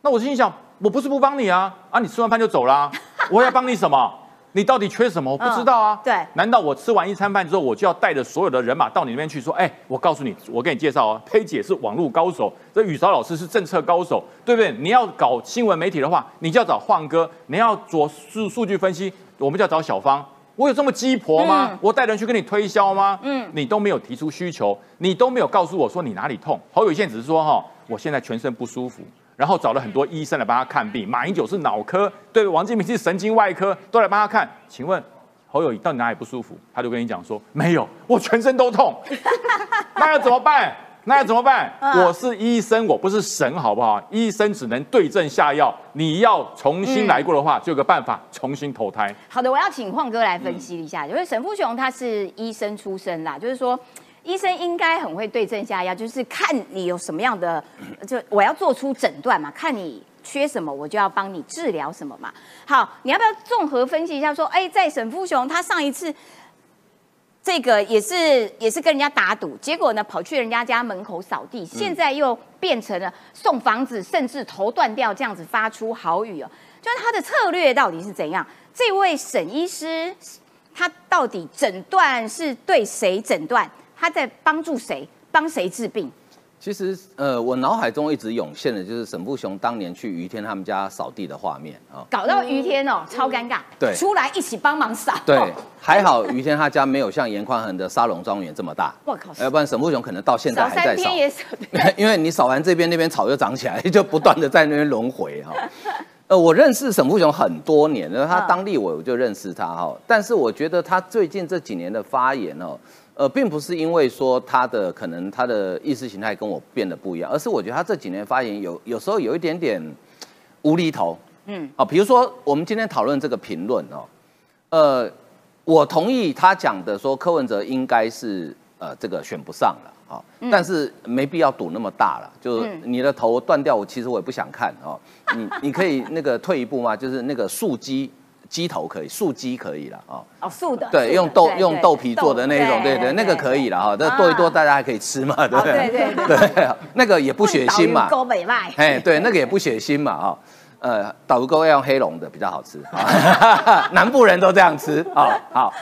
[0.01, 2.89] 那我心想，我不是不帮你啊，啊，你吃完饭就走啦，
[3.29, 4.13] 我要帮你什么？
[4.53, 5.29] 你到底缺什么？
[5.29, 5.99] 我不知道啊。
[6.03, 14.71] 对，难道我吃完一餐饭之后，我就要带着所有的人马到你那边去说，哎，我告诉你，我给你介绍啊， 佩姐是网络高手，这雨韶老师是政策高手，对不对？
[14.79, 20.25] 你要搞新闻媒体的话，你就要找晃哥；你要做数数据分析，我们就要找小芳。
[20.59, 21.79] 我有这么鸡婆吗？
[21.79, 23.17] 我带人去跟你推销吗？
[23.23, 26.59] 嗯，你都没有提出需求，你都没有告诉我说你哪里痛。
[26.73, 29.01] 侯友宪只是说哈，我现在全身不舒服，
[29.37, 31.07] 然后找了很多医生来帮他看病。
[31.07, 34.49] 马英九是脑科，对，王金平是神经外科，都来帮他看。
[34.67, 35.01] 请问
[35.47, 36.57] 侯友到底哪里不舒服？
[36.73, 38.93] 他就跟你讲说没有，我全身都痛。
[39.95, 40.75] 那要怎么办？
[41.09, 41.73] 那怎么办？
[41.81, 43.99] 我是医生，我不是神，好不好？
[44.11, 45.75] 医生只能对症下药。
[45.93, 49.13] 你要重新来过的话，就有个办法重新投胎。
[49.27, 53.77] 好的，我要请晃哥来分析一下，因为沈富雄他是医生出身啦，就是说
[54.23, 57.61] 医生应该很会对症下药，就是看你有什么样的，
[58.07, 62.31] 就我要做出诊断嘛，看你缺什么，我就要帮你治疗什么嘛。
[62.67, 64.31] 好，你要不要综合分析一下？
[64.31, 66.13] 说，哎，在沈富雄他上一次。
[67.49, 68.15] 这个也是
[68.59, 76.51] 也是跟人家打赌，结果呢跑去人家家门口扫地，现在又变成了送房子，甚至头断掉这样子发出豪语哦。
[76.79, 78.45] 就是他的策略到底是怎样？
[78.71, 80.15] 这位沈医师
[80.75, 83.67] 他到底诊断是对谁诊断？
[83.97, 85.09] 他在帮助谁？
[85.31, 86.11] 帮谁治病？
[86.59, 92.03] 其实，呃，我脑海中一直涌现的就是沈富雄当年去于天他们家扫地的画面啊。
[92.11, 93.59] 搞到于天哦，超尴尬。
[93.79, 95.13] 对出来一起帮忙扫。
[95.25, 95.39] 对，
[95.79, 101.17] 还好于天他家没有像严宽恒的沙龙庄园这么大， 我靠，要不然沈富雄可能到现在扫还在扫三天。
[101.17, 101.43] 也扫。
[101.95, 105.53] 因为你扫完这边，那边草又长起来，就不断的在那边轮回哈。
[106.27, 112.77] 呃，我认识沈富雄很多年，然后他嗯当立委我就认识他哈，但是我觉得他最近这几年的发言哦，
[113.19, 119.81] 呃，并不是因为说他的可能他的意识形态跟我变得不一样，而是我觉得他这几年发言有有时候有一点点
[120.61, 121.65] 无厘头，嗯。
[121.65, 124.05] 嗯，啊，比如说我们今天讨论这个评论哦，
[124.69, 125.11] 呃，
[125.65, 134.97] 我同意他讲的说柯文哲应该是呃这个选不上了啊、但是没必要赌那么大了，就是你的头断掉，我其实我也不想看哦，
[135.35, 136.95] 你你可以那个退一步嘛？
[136.95, 138.09] 就是那个素鸡
[138.49, 140.25] 鸡头可以，素鸡可以了哦。
[140.41, 140.85] 哦，素的。
[140.87, 146.13] 素对，用豆用豆皮做的那种，对对，那个可以了哈，这剁一剁啊大家还可以吃嘛，对不哦对对？
[146.15, 148.73] 对对对，那个也不血腥嘛，高北麦。
[148.75, 150.39] 哎，对，那个也不血腥嘛，哈、
[150.79, 152.81] 呃，导游沟要用黑龙的比较好吃，
[153.93, 155.73] 南部人都这样吃，啊、好，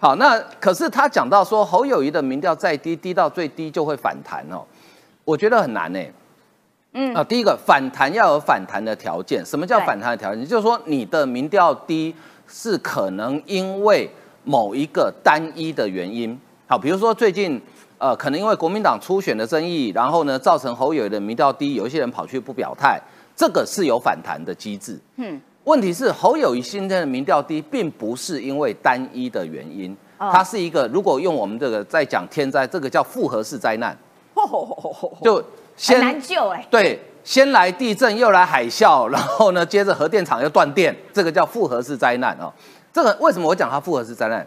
[0.00, 4.62] 好，那可是他讲到说侯友谊的民调再低，低到最低就会反弹哦，
[5.24, 6.00] 我觉得很难呢。
[6.92, 7.14] 嗯。
[7.14, 10.46] 啊，第一个反弹要有反弹的条件，什么叫反弹的条件？
[10.46, 12.14] 就是说你的民调低
[12.46, 14.10] 是可能因为
[14.44, 17.60] 某一个单一的原因，好，比如说最近
[17.98, 22.98] 呃，可能因为国民党初选的争议，然后呢造成侯友宜的民调低，有一些人跑去不表态，
[23.36, 24.98] 这个是有反弹的机制。
[25.16, 30.30] 嗯，问题是侯友谊现在的民调低，并不是因为单一的原因，哦。
[30.32, 33.94] 它是一个如果用我们这个在讲天灾，这个叫复合式灾难，
[35.22, 35.44] 就很
[35.80, 36.66] 先难救哎。
[36.70, 42.52] 对，先来地震，又来海啸， 然后呢，接着核电厂又断电，这个叫复合式灾难哦。
[42.92, 44.46] 这个为什么我讲它复合式灾难？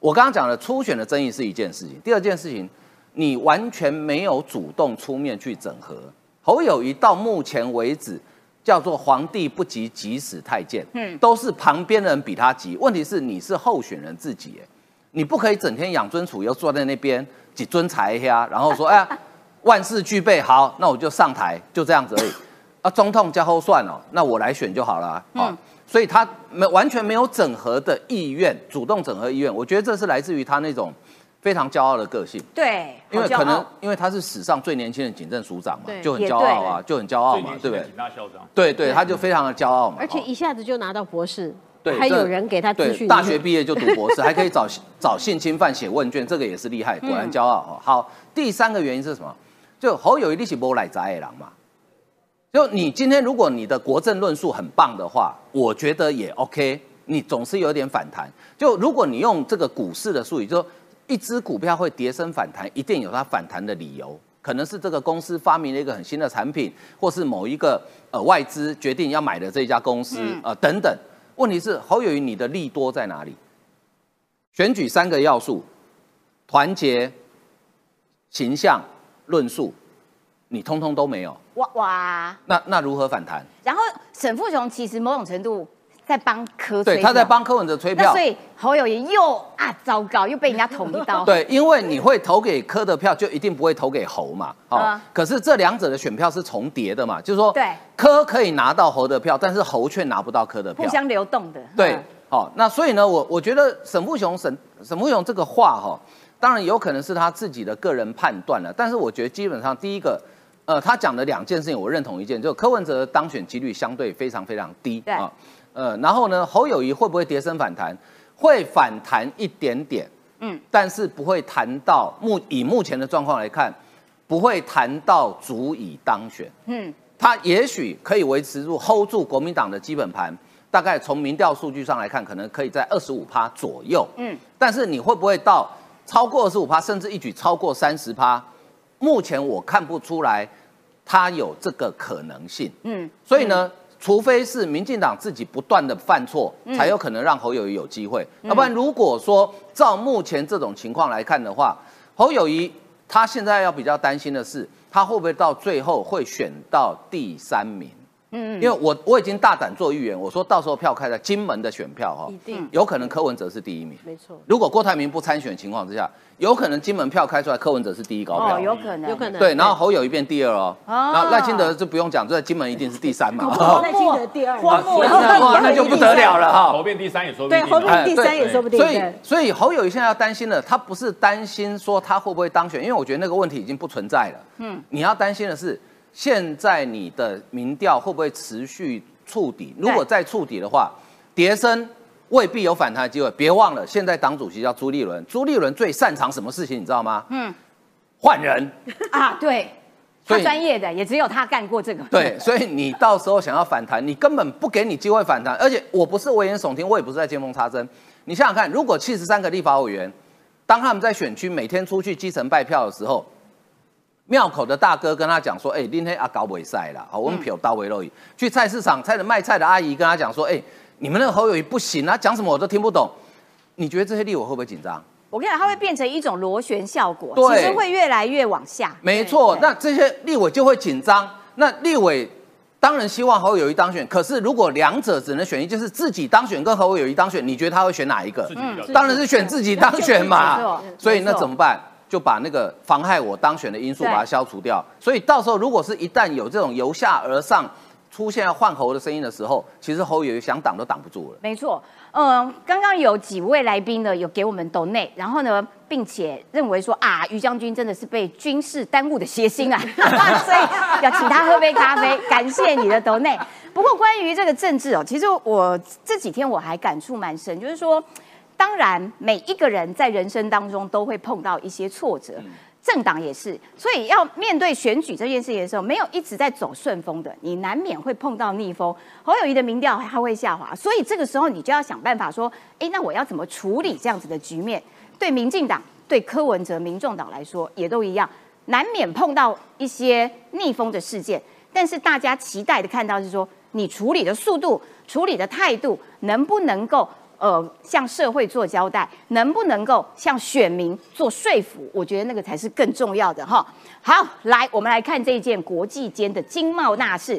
[0.00, 2.68] 我刚刚讲了初选的争议是一件事情，第二件事情，
[3.12, 5.96] 你完全没有主动出面去整合。
[6.42, 8.20] 侯友谊到目前为止
[8.64, 12.76] 叫做皇帝不急急死太监，嗯嗯，都是旁边的人比他急。
[12.80, 14.66] 问题是你是候选人自己，哎，
[15.12, 19.18] 你不可以整天养尊处优坐在那边几尊财呀，然后说哎呀
[19.64, 22.30] 万事俱备，好，那我就上台，就这样子而已。
[22.82, 25.56] 啊，中痛加后算了，那我来选就好了啊。
[25.86, 30.92] 所以他没完全没有整合的意愿，主动整合意愿，我觉得这是来自于他那种
[31.40, 32.42] 非常骄傲的个性。
[32.54, 37.84] 对，因为可能因为他是史上最年轻的警政署长嘛，就很骄傲啊，就很骄傲嘛，对不对？
[37.84, 38.46] 警大校长。
[38.54, 39.96] 对对，他就非常的骄傲嘛。
[40.00, 43.08] 而且哦一下子就拿到博士，对，还有人给他资对讯。
[43.08, 44.66] 大学毕业就读博士， 还可以找
[45.00, 47.80] 找性侵犯写问卷，这个也是厉害，果然骄傲哦。
[47.82, 49.34] 好，第三个原因是什么？
[49.84, 51.52] 就侯友谊利息波来砸的人嘛。
[52.50, 58.32] 就你今天如果你的国政论述很棒的话，我觉得也 OK，你总是有点反弹。
[58.56, 60.66] 就如果你用这个股市的术语，就说
[61.06, 67.78] 一只股票会跌升反弹，一定有它反弹的理由，可能是这个公司发明了一个很新的产品，或是某一个
[68.10, 70.96] 呃外资决定要买的这一家公司嗯呃等等。
[71.36, 73.36] 问题是侯友谊你的利多在哪里？
[74.54, 75.62] 选举三个要素：
[76.46, 77.12] 团结、
[78.30, 78.80] 形象、
[79.26, 79.72] 论述，
[80.48, 81.36] 你通通都没有。
[81.54, 82.36] 哇哇！
[82.46, 83.44] 那那如何反弹？
[83.62, 83.80] 然后
[84.12, 85.66] 沈富雄其实某种程度
[86.04, 88.20] 在帮柯对，他在票帮柯文哲吹票所。
[88.20, 91.22] 以侯友谊又啊糟糕，又被人家捅一刀。
[91.26, 94.54] 对，因为你会投给柯的票，就一定不会投给侯嘛。
[94.68, 100.90] 哦，嗯可是这两者的选票是重叠的嘛，就是说，对柯可以拿到侯的票，但是侯却拿不到柯的票互。
[100.90, 101.60] 相流动的。
[101.76, 105.98] 对嗯，好、那所以呢，我我觉得沈富雄沈沈富雄这个话哈、
[106.40, 110.20] 当然有可能是他自己的个人判断了，但是我觉得基本上第一个，
[110.64, 115.32] 呃，他讲的两件事情，我认同一件，就是柯文哲的当选几率相对非常非常低啊
[115.72, 117.96] 呃，然后呢，侯友谊会不会跌升反弹？
[118.36, 120.06] 会反弹一点点，
[120.40, 123.72] 嗯，但是不会谈到目以目前的状况来看，
[124.26, 126.50] 不会谈到足以当选。
[126.66, 130.36] 嗯，他也许可以维持住 hold 住国民党的基本盘，
[130.70, 134.06] 大概从民调数据上来看，可能可以在二十五趴左右。
[134.16, 135.70] 嗯，但是你会不会到
[136.06, 138.42] 超过二十五趴，甚至一举超过三十趴？
[138.98, 140.48] 目前我看不出来，
[141.04, 142.70] 他有这个可能性。
[142.82, 148.26] 嗯，所以呢，除非是民进党自己不断的犯错，嗯才有可能让侯友谊有机会。
[148.42, 151.76] 要不然，如果说照目前这种情况来看的话，
[152.14, 152.72] 侯友谊
[153.08, 157.90] 他现在要比较担心的是，他会不会到最后会选到第三名？
[158.36, 163.96] 嗯，因为我我已经大胆做预言，我说到时候票开在金门的选票哈一，定有可能柯文哲是第一名。
[164.04, 168.56] 没错，如果郭台铭不参选情况之下，有可能金门票开出来，柯文哲是第一高票。
[168.56, 173.56] 哦，有可能，有可能对，然后侯友谊变第二哦，哦然后赖清德就不用讲，就在金门一定是第三嘛。
[173.80, 176.72] 赖清德第二，荒漠哇，那就不得了了哈。
[176.72, 177.70] 侯变第三也说不对，定。
[177.70, 178.80] 后面第三哎也说不定。
[178.80, 184.40] 所以，所以侯友谊现在要担心的，他不是担心说他会不会当选，因为我觉得那个问题已经不存在了。
[184.58, 185.80] 嗯，你要担心的是，
[186.14, 189.74] 现在你的民调会不会持续触底？
[189.76, 190.90] 如果再触底的话，
[191.34, 191.86] 跌升
[192.28, 193.28] 未必有反弹的机会。
[193.32, 197.24] 别忘了，现在党主席叫朱立伦，朱立伦最擅长什么事情，你知道吗？
[197.30, 197.52] 嗯，
[198.20, 198.70] 换人。
[199.10, 199.68] 啊，对，
[200.24, 202.04] 他所以专业的，也只有他干过这个。
[202.04, 205.56] 对，所以你到时候想要反弹，你根本不给你机会反弹。
[205.56, 207.86] 而且我不是危言耸听，我也不是在见缝插针。
[208.26, 210.10] 你想想看，如果七十三个立法委员，
[210.64, 213.26] 当他们在选区每天出去基层拜票的时候，
[214.26, 218.02] 庙口的大哥跟他讲说：“哎、今天阿搞尾赛了，好，我们票到位了
[218.36, 220.60] 去菜市场菜的卖菜的阿姨跟他讲说：‘哎、
[220.98, 223.10] 你们那个侯友谊不行啊，讲什么我都听不懂。’
[223.76, 225.02] 你觉得这些立委会不会紧张？
[225.28, 228.96] 我跟你讲，它会变成一种螺旋效果，其实会越来越往下。
[229.02, 231.28] 没错，那这些立委就会紧张。
[231.56, 232.30] 那立委
[232.80, 238.48] 当然希望侯友谊当选，可是如果两者只能选一，就是自己当选跟侯友谊当选，你觉得他会选哪一个
[238.92, 240.80] 当然是选自己当选嘛。
[240.96, 241.80] 所以那怎么办？
[242.14, 244.80] 就把那个妨害我当选的因素把它消除掉。
[245.00, 247.68] 所以到时候如果是一旦有这种由下而上
[248.08, 251.38] 出现要换侯的声音的时候，其实侯友想挡都挡不住了。
[251.42, 259.80] 没错，嗯，刚刚有几位来宾呢，有给我们抖内，然后呢，并且认为说啊，于将军真的是被军事耽误的谐星啊，
[260.46, 263.36] 所以要请他喝杯咖啡， 感谢你的抖内。
[263.72, 268.00] 不过关于这个政治哦，其实我这几天我还感触蛮深，就是说，
[268.64, 272.32] 当然每一个人在人生当中都会碰到一些挫折。
[272.82, 278.94] 政党也是，所以要面对选举这件事情的时候，没有一直在走顺风的，你难免会碰到逆风。
[279.22, 284.82] 侯友谊的民调还会下滑，所以这个时候你就要想办法说，哎，那我要怎么处理这样子的局面？
[285.18, 288.28] 对民进党、对柯文哲、民众党来说也都一样，
[288.66, 291.40] 难免碰到一些逆风的事件。
[291.70, 297.06] 但是大家期待的看到是说，你处理的速度、处理的态度，能不能够
[297.44, 301.86] 呃向社会做交代，能不能够向选民做说服？
[301.92, 303.66] 我觉得那个才是更重要的哈。
[304.00, 307.38] 好，来我们来看这一件国际间的经贸大事，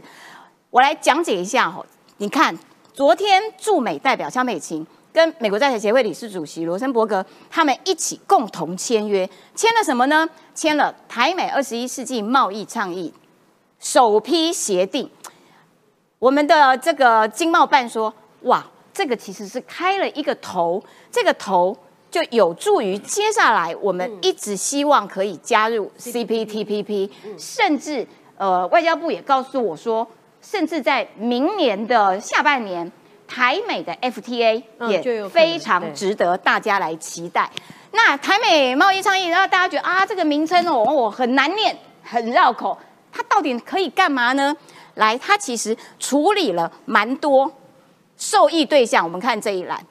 [0.70, 1.84] 我来讲解一下哈。
[2.18, 2.56] 你看，
[2.94, 10.30] 昨天驻美代表肖美琴跟美国在台协会理事主席罗森伯格他们一起共同签约，签了什么呢？
[10.54, 13.12] 签了台美二十一世纪贸易倡议
[13.80, 15.10] 首批协定。
[16.20, 18.13] 我们的这个经贸办说，
[18.44, 18.65] 哇，
[18.96, 20.82] 这个其实是开了一个头，
[21.12, 21.78] 这个头
[22.10, 30.08] 就有助于接下来我们一直希望可以加入 CPTPP，、甚至呃外交部也告诉我说，
[30.42, 32.90] 甚至在明年的下半年，
[33.28, 37.52] 台美的 FTA 也非常值得大家来期待。
[37.92, 42.78] 那台美贸易倡议，然后大家觉得啊，这个名称哦，我很难念，很绕口，
[43.12, 44.56] 它到底可以干嘛呢？
[44.94, 47.52] 来，它其实处理了蛮多
[48.17, 49.04] 受益对象。
[49.04, 49.84] 我们看这一栏，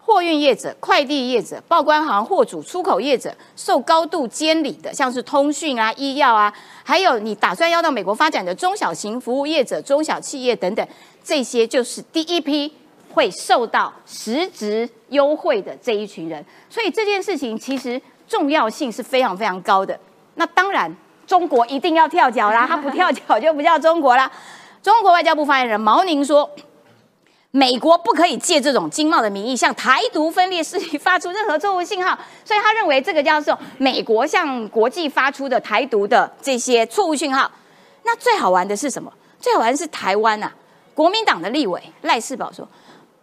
[0.00, 10.88] 货运业者、快递业者、报关行、货主、出口业者，受高度监理的，像是通讯啊、医药啊，还有你打算要到美国发展的中小型服务业者、中小企业等等，
[11.22, 12.72] 这些就是第一批
[13.12, 16.44] 会受到实质优惠的这一群人。
[16.70, 19.98] 所以这件事情其实重要性是非常非常高的。
[20.36, 20.90] 那当然，
[21.26, 24.30] 中国一定要跳脚啦，他不跳脚就不叫中国啦。
[24.82, 26.48] 中国外交部发言人毛宁说。
[27.58, 37.50] 美国不可以借这种经贸的名义向台独分裂势力发出任何错误信号，所以他认为这个叫做美国向国际发出的台独的这些错误讯号。
[38.04, 39.12] 那最好玩的是什么？
[39.40, 40.52] 最好玩是台湾啊，
[40.94, 42.64] 国民党的立委赖世宝说，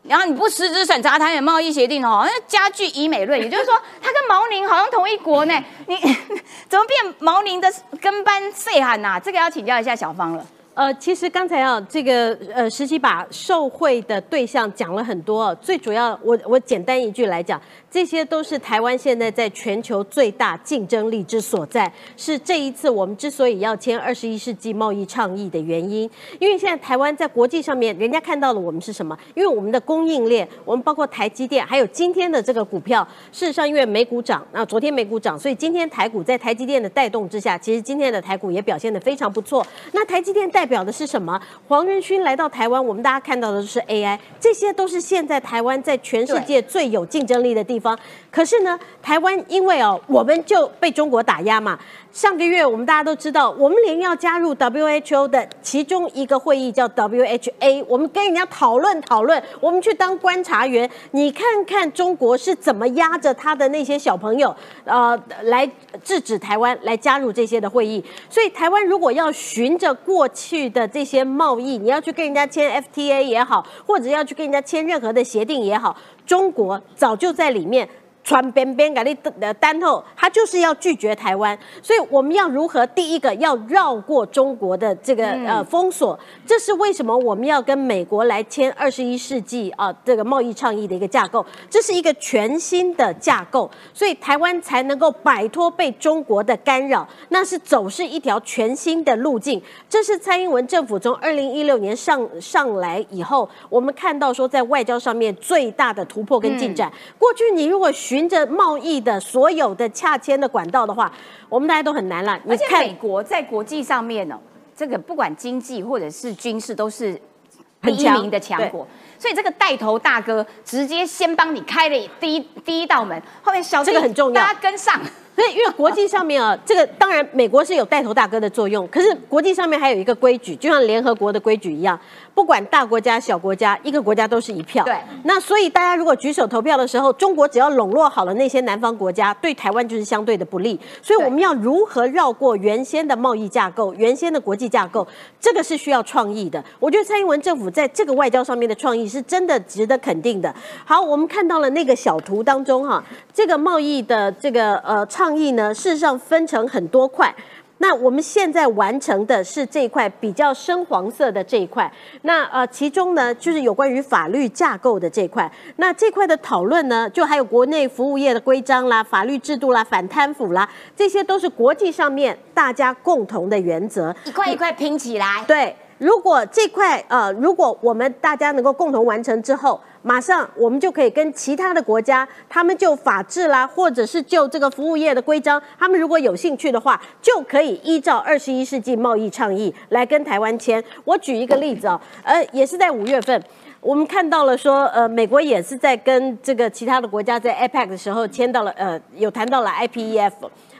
[0.03, 5.95] 然后你不实质审查台美贸易协定哦，那加剧以美论，也就是说，他跟毛宁好像同一国呢，你
[6.67, 9.17] 怎么变毛宁的跟班岁喊呐？
[9.17, 10.45] 这个要请教一下小芳了。
[10.75, 17.59] 呃，其实刚才啊，这个呃，实际把受贿的对象讲了很多，最主要我我简单一句来讲，
[17.89, 26.09] 这些都是台湾现在在全球最大竞争力之所在，是这一次我们之所以要签二十一世纪贸易倡议的原因。
[26.39, 29.17] 因为现在台湾在国际上面，人家看到了我们是什么？
[29.33, 39.65] 因为我们的供应链，我们包括台积电，还有今天的这个股票，事实上因为美股涨，那昨天美股涨，所以今天台股在台积电的带动之下，其实今天的台股也表现得非常不错。
[39.93, 41.39] 那台积电带代表的是什么？
[41.67, 47.95] 黄仁勋来到台湾，我们大家看到的是 AI，这些都是现在台湾在全世界最有竞争力的地方。
[48.31, 51.77] 可是呢，台湾因为哦，我们就被中国打压嘛。
[52.15, 64.55] 上个月我们大家都知道，我们连要加入 WHO 的其中一个会议叫 WHA，我们跟人家讨论讨论，我们去当观察员，你看看中国是怎么压着他的那些小朋友，
[64.85, 65.69] 呃，来
[66.05, 68.01] 制止台湾来加入这些的会议。
[68.29, 75.93] 所以台湾如果要循着过去的这些贸易，你要去跟人家签 FTA 也好，或者要去跟人家签任何的协定也好，
[76.25, 77.89] 中国早就在里面。
[78.25, 82.83] 传边边给你的单后，他就是要拒绝台湾，所以我们要如何？
[82.87, 99.61] 第一个要绕过中国的这个呃封锁，这是为什么我们要跟美国来签二十一世纪啊这个贸易倡议的一个架构，这是一个全新的架构，所以台湾才能够摆脱被中国的干扰，那是走是一条全新的路径。
[99.87, 106.91] 这是蔡英文政府从二零一六年上上来以后，我们看到说在外交上面最大的突破跟进展。
[107.19, 111.11] 过去你如果循着贸易的所有的洽签的管道的话，
[111.49, 112.39] 我们大家都很难了。
[112.47, 114.39] 而且美国在国际上面呢，
[114.73, 117.19] 这个不管经济或者是军事都是
[117.81, 118.87] 第一名的强国，
[119.19, 124.97] 所以这个带头大哥直接先帮你开了第一第一道门，后面小这个很重要，大家跟上。
[125.35, 131.99] 所以，因为国际上面啊，这个当然美国是有带头大哥的作用，可是国际上面还有一个规矩，就像联合国的规矩一样，
[132.35, 134.83] 不管大国家小国家，一个国家都是一票。
[134.83, 134.95] 对。
[135.23, 140.79] 那所以大家如果举手投票的时候，中国只要笼络好了那些南方国家，对台湾就是相对的不利。
[141.01, 145.07] 所以我们要如何绕过原先的贸易架构、原先的国际架构，
[145.39, 146.63] 这个是需要创意的。
[146.79, 150.53] 我觉得蔡英文政府在这个外交上面的创意是真的值得肯定的。
[150.83, 153.01] 好，我们看到了那个小图当中哈，
[153.33, 155.03] 这个贸易的这个呃。
[155.15, 157.33] 倡议呢，事实上分成很多块。
[157.85, 161.91] 那我们现在完成的是这一块比较深黄色的这一块。
[162.23, 165.51] 那呃，其中呢，就是有关于法律架构的这块。
[165.75, 175.43] 那这块的讨论呢，就还有国内服务业的规章啦、法律制度啦、反贪腐啦，这些都是国际上面大家共同的原则，一块一块拼起来。
[175.45, 179.79] 对，如果这块呃，如果我们大家能够共同完成之后。
[180.07, 190.83] 马上我们就可以跟其他的国家，他们就法制啦，或者是就这个服务业的规章，他们如果有兴趣的话，就可以依照二十一世纪贸易倡议来跟台湾签。
[191.05, 193.43] 我举一个例子哦，呃，也是在五月份，
[193.81, 200.33] 我们看到了说，呃，美国也是在跟这个其他的国家在 APEC 的时候签到了，呃，有谈到了 IPEF。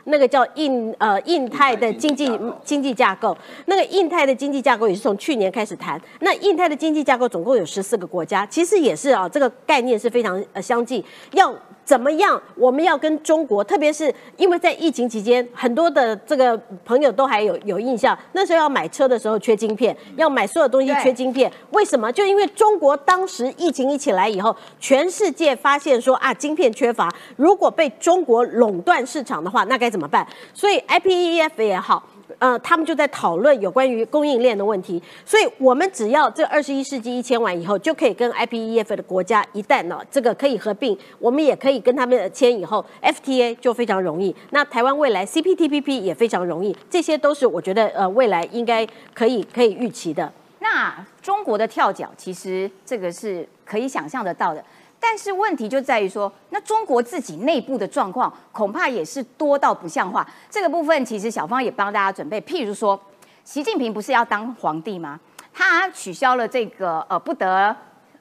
[0.06, 6.02] 那个叫印呃印太的经济经济架构，那个印太的经济架构也是从去年开始谈。
[6.22, 11.04] 那印太的经济架构总共有十四个国家，其实也是啊，这个概念是非常呃相近，
[11.34, 11.54] 要。
[11.86, 12.42] 怎么样？
[12.56, 22.12] 我们要跟中国，特别是因为在疫情期间，很多的这个朋友都还有有印象，那时候要买车的时候缺晶片，要买所有东西缺晶片，为什么？
[22.12, 30.26] 就因为中国当时疫情一起来以后，全世界发现说啊，晶片缺乏，如果被中国垄断市场的话，那该怎么办？
[30.54, 32.02] 所以 IPEF 也好。
[32.40, 44.36] 呃，他们就在讨论有关于供应链的问题，所以我们只要这二十一世纪一签完以后，就可以跟 IPEF 的国家一旦呢这个可以合并，我们也可以跟他们签以后，FTA 就非常容易。
[44.52, 50.32] 那台湾未来 CPTPP 也非常容易，这些都是我觉得呃未来应该可以可以预期的。
[50.60, 54.64] 那中国的跳脚，其实这个是可以想象得到的。
[55.00, 60.28] 但是问题就在于说，那中国自己内部的状况恐怕也是多到不像话。
[60.50, 63.00] 这个部分其实小方也帮大家准备，譬如说，
[63.44, 65.20] 习近平不是要当皇帝吗？
[65.54, 67.76] 他取消了这个呃不得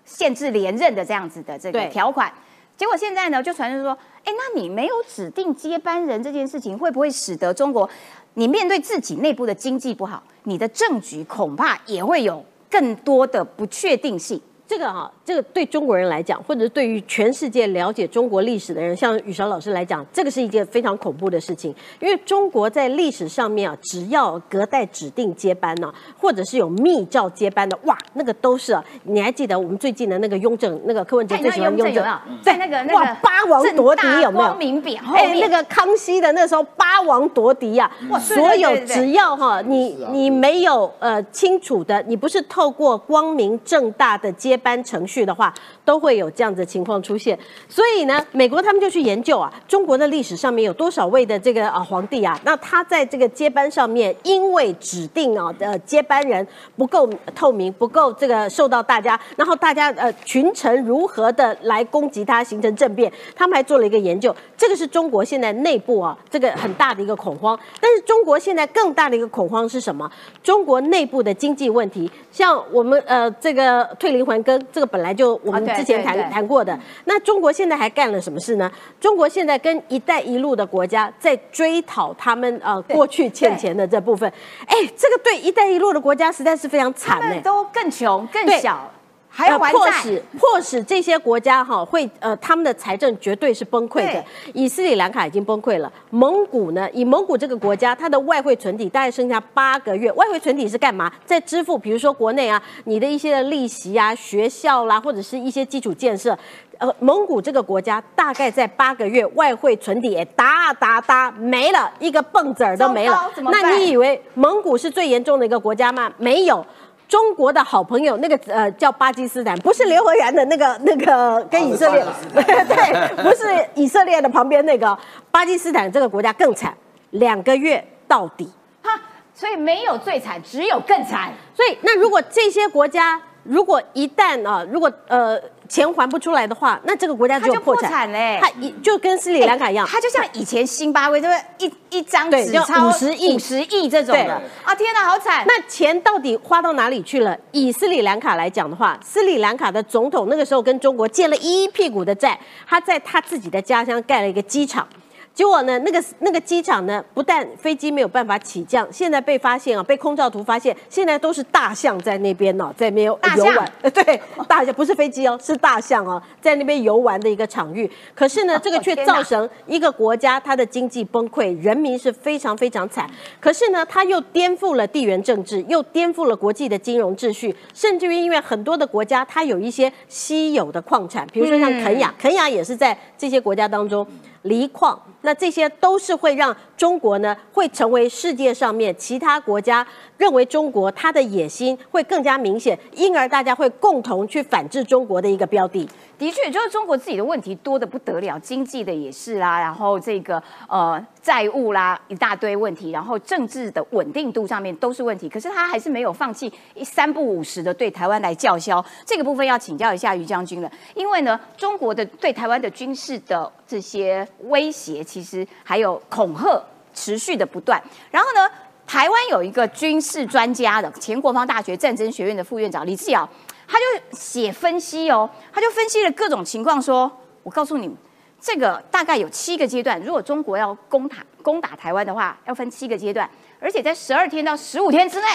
[0.04, 2.32] 限制连任的这样子的这个条款，
[2.76, 7.88] 结果现在呢就传出说，哎，那你没有指定接班人这件事情，会不会使得中国
[8.34, 14.40] 你面对自己内部的经济不好，你的政局恐怕也会有更多的不确定性？
[14.66, 21.72] 这个哈，这个对中国人来讲，或者是对于全世界了解中国历史的人，像雨韶老师来讲，这个是一件非常恐怖的事情。
[22.00, 28.82] 因为中国在历史上面啊，只要隔代指定接班呢，或者是有密诏接班的，哇，那个都是啊。
[29.02, 32.02] 你还记得我们最近的那个雍正，那个柯文哲最喜欢雍正，
[32.42, 34.54] 在那个那个八王夺嫡有没有？
[34.54, 44.54] 明匾哎，那个康熙的那时候八王夺嫡呀，所有只要哈，你你没有呃清楚的，你不是透过光明正大的接。
[44.64, 45.24] 般程序。
[45.24, 45.52] 的话，
[45.84, 47.38] 都会有这样子的情况出现。
[47.68, 56.46] 所以呢，美国他们就去研究啊，中国的历史上面有多少位的这个啊皇帝啊，那他在这个接班上面，因为指定啊的接班人
[56.76, 67.58] 不够透明，不够这个受到大家，然后大家呃群臣如何的来攻击他，形成政变，他们还做了一个研究，这个是中国现在内部啊这个很大的一个恐慌。
[67.80, 70.10] 但是中国现在更大的一个恐慌是什么？
[70.42, 76.78] 中国内部的经济问题，像我们呃这个退林环耕，这个本来就我们之前谈谈过的。
[77.06, 78.70] 那中国现在还干了什么事呢？
[79.00, 84.32] 中国现在跟“一带一路”的国家在追讨他们呃过去欠钱的这部分。
[84.66, 88.90] 哎，这个对“一带一路”的国家实在是非常他惨呢、们都更穷更小，
[89.34, 90.22] 还要迫使。
[90.38, 94.24] 迫使这些国家哈会呃他们的财政绝对是崩溃的。
[94.52, 100.12] 以斯里兰卡已经崩溃了，蒙古呢，以蒙古这个国家，它的外汇存底大概剩下八个月。
[100.12, 101.12] 外汇存底是干嘛？
[101.26, 106.38] 在支付，比如说国内啊，你的一些的利息啊、学校啦，或者是一些基础建设。
[106.78, 116.12] 呃，蒙古这个国家大概在八个月外汇存底也哒哒哒没了，一个蹦子儿都没了那你以为蒙古是最严重的一个国家吗？
[116.18, 116.66] 没有。
[117.14, 122.04] 中国的好朋友那个呃叫巴基斯坦，不是刘和然的那个 那个跟以色列，
[122.34, 123.44] 对， 不是
[123.76, 124.98] 以色列的旁边那个
[125.30, 126.76] 巴基斯坦这个国家更惨，
[127.10, 128.50] 两个月到底。
[128.82, 129.00] 哈，
[129.32, 131.32] 所以没有最惨，只有更惨。
[131.54, 141.68] 所以那如果这些国家如果一旦啊，如果呃钱还不出来的话，那这个国家它就破产产嘞它一就跟斯里兰卡一样，它就像以前辛巴威，对不对？
[141.90, 144.74] 一一张纸钞五十亿五十亿这种对的啊！
[144.74, 145.44] 天哪，好惨！
[145.46, 147.36] 那钱到底花到哪里去了？
[147.52, 154.86] 以斯里兰卡来讲的话，斯里兰卡的总统那个时候跟中国借了一屁股的债，他在他自己的家乡盖了一个机场。
[155.34, 163.06] 结果呢，那个那个机场呢，不但飞机没有办法起降，现在被发现啊，被空照图发现，现在都是大象在那边呢、在那边
[163.36, 163.72] 游玩。
[163.82, 167.90] 呃 对，大象不是飞机哦，是大象哦，在那边游玩的一个场域。
[168.14, 173.10] 可是呢，这个却造成一个国家它的经济崩溃，人民是非常非常惨。
[173.40, 184.06] 可是呢，它又颠覆了地缘政治，又颠覆了国际的金融秩序，甚至于因为很多的国家它有一些稀有的矿产，比如说像肯亚，肯亚也是在这些国家当中。
[184.44, 189.86] 锂矿，那这些都是会让中国呢，会成为世界上面其他国家
[190.18, 195.88] 认为中国它的野心会更加明显，因而大家会共同去反制中国的一个标的。
[196.16, 205.28] 的确，就是中国自己的问题多的不得了，经济的也是啦，然后这个呃债务啦一大堆问题，然后政治的稳定度上面都是问题。
[205.28, 206.52] 可是他还是没有放弃
[206.84, 216.60] 三不五时的对台湾来叫嚣，这个部分要请教一下于将军了，因为呢，中国的对台湾的军事的这些威胁，其实还有恐吓
[216.92, 218.50] 持续的不断，然后呢。
[218.86, 223.26] 台湾有一个军事专家的前国防大学战争学院的副院长李志尧，
[223.66, 223.84] 他就
[224.14, 227.10] 写分析哦，他就分析了各种情况说，
[227.42, 227.96] 我告诉你们，
[228.38, 233.26] 这个大概有七个阶段，如果中国要攻打攻打台湾的话，要分七个阶段，
[233.58, 235.26] 而且在十二天到十五天之内，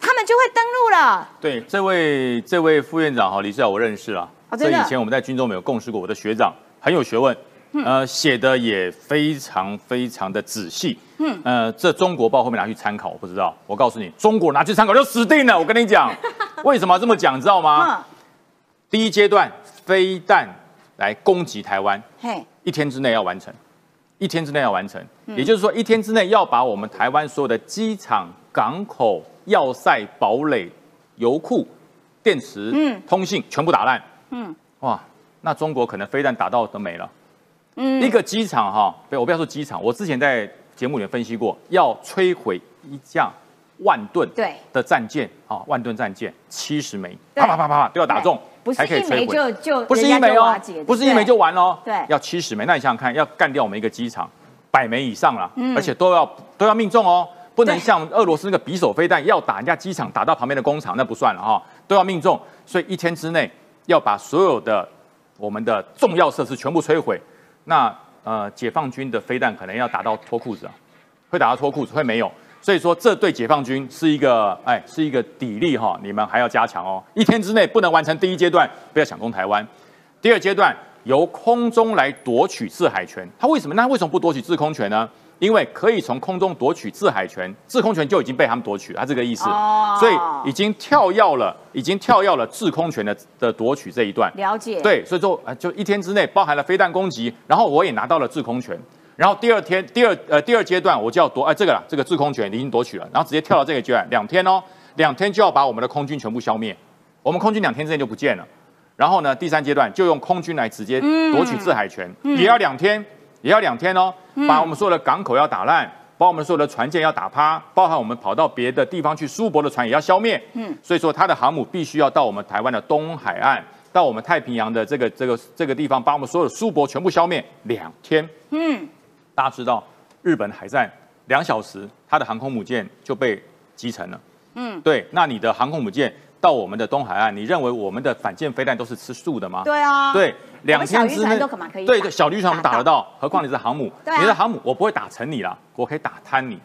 [0.00, 1.28] 他们就会登陆了。
[1.40, 7.36] 对，这位这位副院长哈，李志尧我认识了，这哦真的以前我们在军中没有共事过，我的学长很有学问，
[7.84, 13.08] 呃，写的也非常非常的仔细，嗯，呃，这中国报会不会拿去参考？
[13.08, 15.58] 我不知道，我告诉你，中国拿去参考就死定了。
[15.58, 16.14] 我跟你讲，
[16.64, 17.96] 为什么要这么讲，你知道吗？
[17.98, 18.04] 嗯，
[18.90, 19.50] 第一阶段
[19.86, 20.48] 飞弹
[20.98, 23.52] 来攻击台湾，嘿，一天之内要完成，
[24.18, 30.70] 一天之内要完成，也就是说一天之内要把我们台湾所有的机场、港口、要塞、堡垒、
[31.16, 31.66] 油库、
[32.22, 34.02] 电池、嗯通信全部打烂。
[34.30, 35.02] 嗯哇，
[35.40, 37.10] 那中国可能飞弹打到都没了。
[37.76, 43.30] 嗯一个机场哈，不，我不要说机场，我之前在节目里面分析过，要摧毁一架
[43.78, 49.34] 万吨对的战舰啊，万吨战舰七十枚，啪啪啪啪啪都要打中，不是才可以一枚摧毁。
[49.34, 50.54] 就就不是一枚哦
[50.86, 52.64] 不是一枚就完哦，对要七十枚。
[52.66, 54.28] 那你想想看，要干掉我们一个机场，
[54.70, 62.38] 百枚以上了，嗯而且都要都要命中哦，不能像俄罗斯那个匕首飞弹，要打人家机场，打到旁边的工厂那不算了哈、都要命中。
[62.66, 63.50] 所以一天之内
[63.86, 64.86] 要把所有的
[65.38, 67.20] 我们的重要设施全部摧毁。
[67.64, 67.94] 那
[68.24, 70.72] 呃，解放军的飞弹可能要打到脱裤子啊，
[71.28, 72.30] 会打到脱裤子，会没有。
[72.60, 77.02] 所以说，这对解放军是一个，哎，是一个砥砺哈，你们还要加强哦。
[77.14, 79.66] 一天之内不能完成第一阶段，不要想攻台湾。
[80.20, 83.74] 第二阶段由空中来夺取制海权，他为什么？
[83.74, 85.10] 那为什么不夺取制空权呢？
[85.42, 89.50] 因为可以从空中夺取制海权，制空权就已经被他们夺取了，他这个意思。
[89.50, 89.96] 哦。
[89.98, 90.14] 所以
[90.48, 94.32] 已经跳跃了，已经跳跃了制空权的的夺取这一段。
[94.36, 98.78] 了解，，对，所以说啊，就一天之内包含了飞弹攻击，然后我也拿到了制空权，
[99.16, 104.62] 然后第二天第二呃第二阶段我就要夺哎这个了，这个制空权已经夺取了，然后直接跳到这个阶段，两天哦，
[104.94, 106.76] 两天就要把我们的空军全部消灭，
[107.20, 108.46] 我们空军两天之内就不见了。
[108.94, 111.32] 然后呢，第三阶段就用空军来直接嗯。
[111.32, 113.04] 夺取制海权，也要两天，
[113.42, 120.42] 也要两天哦，嗯把我们所有的港口要打烂，把我们所有的船舰要打趴，包含我们跑到别的地方去苏泊的船也要消灭。
[120.54, 123.62] 嗯，所以说它的航母必须要到我们台湾的东海岸，
[123.92, 128.26] 到我们太平洋的这个这个这个地方，把我们所有的苏泊全部消灭两天。
[128.50, 128.88] 嗯，
[129.34, 129.82] 大家知道，
[130.22, 130.90] 日本海战
[131.26, 133.42] 两小时，它的航空母舰就被
[133.74, 134.20] 击沉了。
[134.54, 139.62] 嗯，对，那你的航空母舰到我们的东海岸，你认为我们的反舰飞弹都是吃素的吗？
[139.64, 140.34] 对啊，对，
[140.64, 141.38] 两天之内
[141.86, 146.58] 对对，小渔船我们打得打到，何况你是航母，啊你的航母我不会打沉你啦，我可以打瘫你，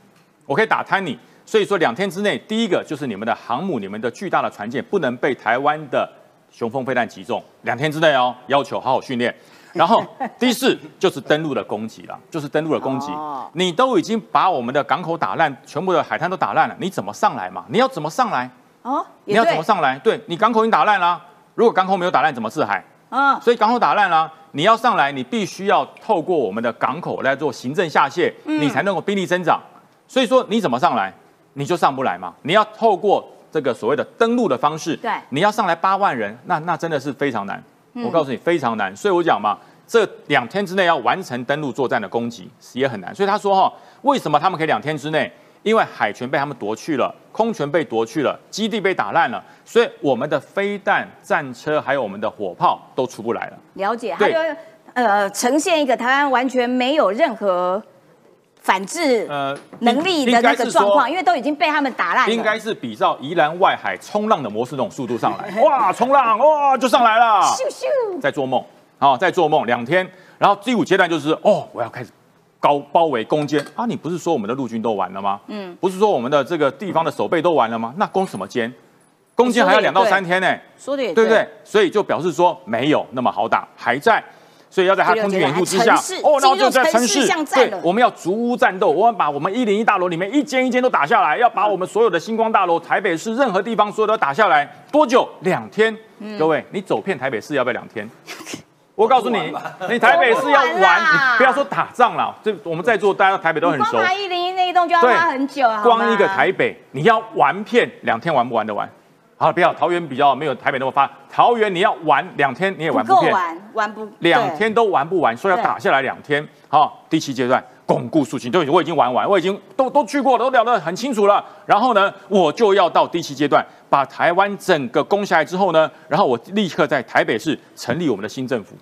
[0.47, 1.17] 我可以打瘫你。
[1.45, 6.09] 所以说两天之内，第一个就是你们的航母，你们的巨大的船舰不能被台湾的
[6.49, 9.33] 雄风飞弹击中，两天之内哦，要求好好训练。
[9.73, 10.03] 然后
[10.39, 13.47] 第四就是登陆的攻击了，就是登陆的攻击哦。
[13.53, 17.63] 你都已经把我们的港口打烂，全部的海滩都打烂了，你怎么上来嘛？
[17.69, 18.49] 你要怎么上来？
[18.87, 19.99] 哦，你要怎么上来？
[19.99, 21.21] 对你港口已经打烂啦，
[21.55, 22.81] 如果港口没有打烂，怎么制海？
[23.09, 29.61] 啊，所以港口打烂了，你要上来，你必须要透过我们的港口来做行政下卸，嗯你才能够兵力增长。
[30.07, 31.13] 所以说你怎么上来，
[31.53, 32.33] 你就上不来嘛。
[32.43, 37.61] 你要透过这个所谓的登陆的方式，对你要上来八万人，那那真的是非常难。
[37.93, 43.13] 嗯我告诉你非常难，所以我讲嘛，这两天之内要完成登陆作战的攻击也很难。
[43.13, 43.73] 所以他说哈，
[44.03, 45.29] 为什么他们可以两天之内？
[45.67, 53.57] 因为海权被他们夺去了，空权被夺去了，基地被打烂了，所以我们的飞弹、战车还有我们的火炮都出不来了。
[53.73, 54.33] 了解，他对。
[54.33, 54.39] 就
[54.93, 57.83] 呃呈现一个台湾完全没有任何
[58.61, 62.33] 反制呃，能力的那个状况，因为都已经被他们打烂了。
[62.33, 68.63] 应该是比照宜兰外海冲浪的模式那种速度上来， 哇，冲浪哇就上来了，咻咻，在做梦
[68.97, 70.09] 啊，在做梦两天，
[70.39, 72.09] 然后第五阶段就是哦，我要开始
[72.59, 75.39] 高包围攻坚啊，你不是说我们的陆军都完了吗？
[75.47, 77.93] 嗯，不是说我们的这个地方的守备都完了吗？
[77.97, 78.73] 那攻什么坚？
[79.35, 81.47] 攻坚还要两到三天呢、说的也对不对？
[81.63, 84.23] 所以就表示说没有那么好打，还在。
[84.69, 95.27] 所以要在他空军掩护之下哦，然后就在城城市对我们要逐屋战斗，我们把我们一零一大楼里面一间一间都打下来，要把我们所有的星光大楼、台北市任何地方所有都打下来，多久？
[95.39, 95.97] 两天。
[96.19, 98.07] 嗯各位，你走遍台北市要不要两天？
[98.97, 99.37] 我告诉你，
[99.91, 108.89] 你台北市要玩，你不要说打仗了，这我们在座大家台北都很熟，光爬一零一那一栋就要对花很久啊，光一个台北，你要玩遍两天玩不玩得完？
[109.37, 116.43] 好，不要桃园比较没有台北那么发，桃园你要玩两天你也玩不遍，够玩，玩不两天都玩不完，所以要打下来两天。
[116.67, 121.45] 好，第七阶段巩固肃清，对，我已经玩完，我已经都都去过了，都聊得很清楚了。
[121.67, 128.75] 然后呢，我就要到第七阶段，把台湾整个攻下来之后呢，然后我立刻在台北市成立我们的新政府。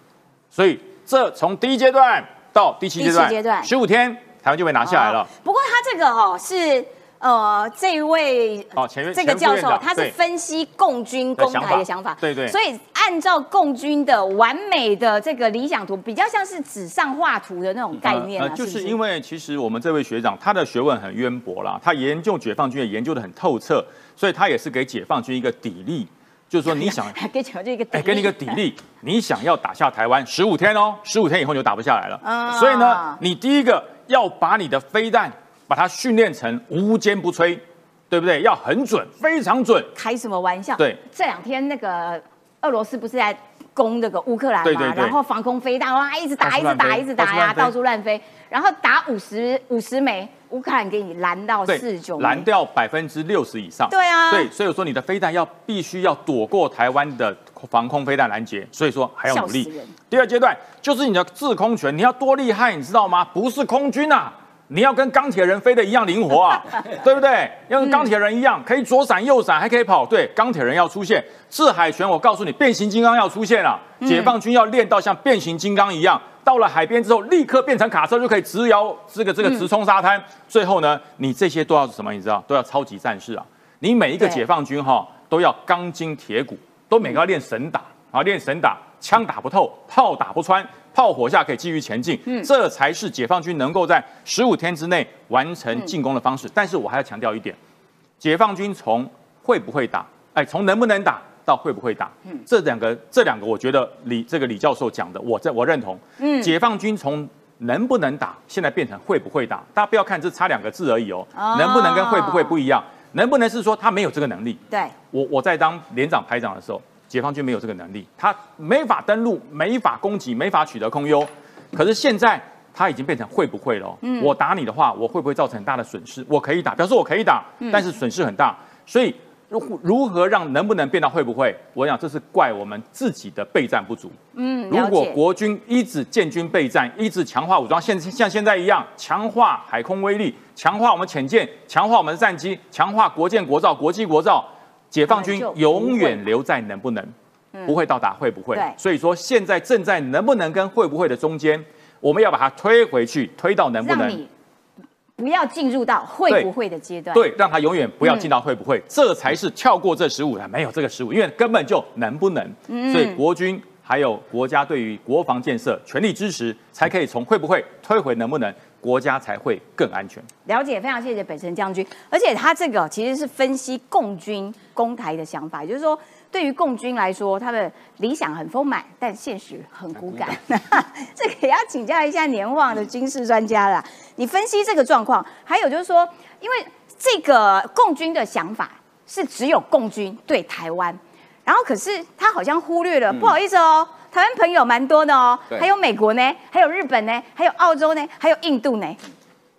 [0.56, 3.62] 所以这从第一阶段到第七阶段，第七阶段。
[3.62, 4.10] 十五天，
[4.42, 5.20] 台湾就被拿下来了。
[5.20, 5.28] 哦。
[5.44, 6.86] 不过他这个哦是
[7.20, 12.48] 呃这位哦前院这个教授他是分析共军攻台的想法，对对。
[12.48, 23.86] 所以按照共军的完美的这个理想图，比较像是纸上画图的那种概念啊，呃就是因为其实我们这位学长他的学问很渊博啦，他研究解放军也研究的很透彻，
[24.16, 26.08] 所以他也是给解放军一个砥砺，
[26.56, 32.18] 就是说你想 还给讲这个，哎，给你一个底力，你想要打下台湾十五天哦，十五天以后你就打不下来了。
[32.24, 35.30] 啊所以呢，你第一个要把你的飞弹
[35.68, 37.60] 把它训练成无坚不摧，
[38.08, 38.42] 对不对？
[38.44, 39.84] 要很准，非常准。
[39.94, 40.78] 开什么玩笑？
[40.78, 42.22] 对，这两天那个
[42.62, 43.38] 俄罗斯不是在
[43.74, 50.26] 攻这个乌克兰嘛，对对对然后防空飞弹哇一直打一直打一直打呀，到到处乱飞，然后打五十五十枚，
[50.56, 53.90] 乌克兰给你拦到四九，拦掉百分之六十以上。
[53.90, 57.36] 对啊对，所以说你的飞弹要必须要躲过台湾的
[57.70, 59.70] 防空飞弹拦截，所以说还要努力。
[60.10, 63.26] 第二阶段就是你的制空权，你要多厉害，你知道吗？
[63.26, 64.32] 不是空军啊。
[64.68, 66.64] 你要跟钢铁人飞的一样灵活啊，
[67.04, 67.50] 对不对？
[67.68, 70.06] 要跟钢铁人一样，可以左闪右闪，还可以跑。
[70.06, 73.80] 对，钢铁人要出现，制海权，我告诉你，变形金刚要出现了。
[74.02, 80.22] 解放军要练到像变形金刚一样，到了海边之后，立刻变成卡车，就可以直摇这个这个直冲沙滩。
[80.48, 82.12] 最后呢，你这些都要什么？
[82.12, 83.46] 你知道，都要超级战士啊！
[83.80, 86.58] 你每一个解放军哈、都要钢筋铁骨，
[86.90, 90.66] 都每个要练神打啊，练神打，枪打不透，炮打不穿，
[90.96, 92.18] 炮火下可以继续前进。
[92.26, 96.50] 嗯这才是解放军能够在十五天之内完成进攻的方式。
[96.54, 97.54] 但是我还要强调一点，
[98.18, 99.08] 解放军从
[99.44, 102.10] 会不会打，哎，从能不能打到会不会打，
[102.46, 106.00] 这两个这两个，我觉得李这个李教授讲的，我这我认同。
[106.20, 107.28] 嗯解放军从
[107.58, 112.84] 能不能打，现在变成会不会打，大家不要看这差两个字而已哦，哦能不能跟会不会不一样。
[113.12, 114.58] 能不能是说他没有这个能力？
[114.70, 121.26] 对，我我在当连长排长的时候，解放军没有这个能力，他没法登陆，没法攻击，没法取得空优。
[121.76, 122.42] 可是现在
[122.74, 126.26] 他已经变成会不会了哦、我打你的话，我会不会造成很大的损失？
[126.28, 128.58] 我可以打，表示我可以打，但是损失很大。
[128.86, 129.14] 所以
[129.48, 131.56] 如如何让能不能变到会不会？
[131.74, 134.12] 我想这是怪我们自己的备战不足。
[134.34, 134.86] 嗯，如。
[134.90, 144.46] 果国军一直建军备战，一直强化武装，现像现在一样强化海空威力，强化我们潜舰，强化我们的战机，强化国建国造、国际国造，
[144.96, 147.06] 解放军永远留在能不能，
[147.66, 148.58] 不会到达会不会。
[148.78, 151.62] 所以说现在正在能不能跟会不会的中间，
[152.00, 154.28] 我们要把它推回去，推到能不能。
[155.18, 157.14] 不要进入到会不会的阶段。
[157.14, 162.50] 对，让他永远不要进到会不会，这才是跳过这十五的，没有这个十五，因为根本就能不能。
[162.94, 168.54] 所以国军还有国家对于国防建设全力支持，才可以从会不会推回能不能，
[168.86, 170.24] 国家才会更安全。
[170.44, 171.86] 了解，非常谢谢北辰将军。
[172.08, 180.30] 而且他这个其实是分析共军攻台的想法，也就是说，对于共军来说，他的理想很丰满，但现实很骨感。
[181.16, 183.84] 这个也要请教一下年旺的军事专家啦。
[184.18, 186.08] 你分析这个状况，还有就是说，
[186.40, 186.56] 因为
[187.00, 188.70] 这个共军的想法
[189.08, 190.96] 是只有共军对台湾，
[191.44, 193.88] 然后可是他好像忽略了，不好意思哦。
[194.16, 195.60] 台湾朋友蛮多的哦，对。
[195.60, 198.88] 还有美国呢，还有日本呢，还有澳洲呢，还有印度呢。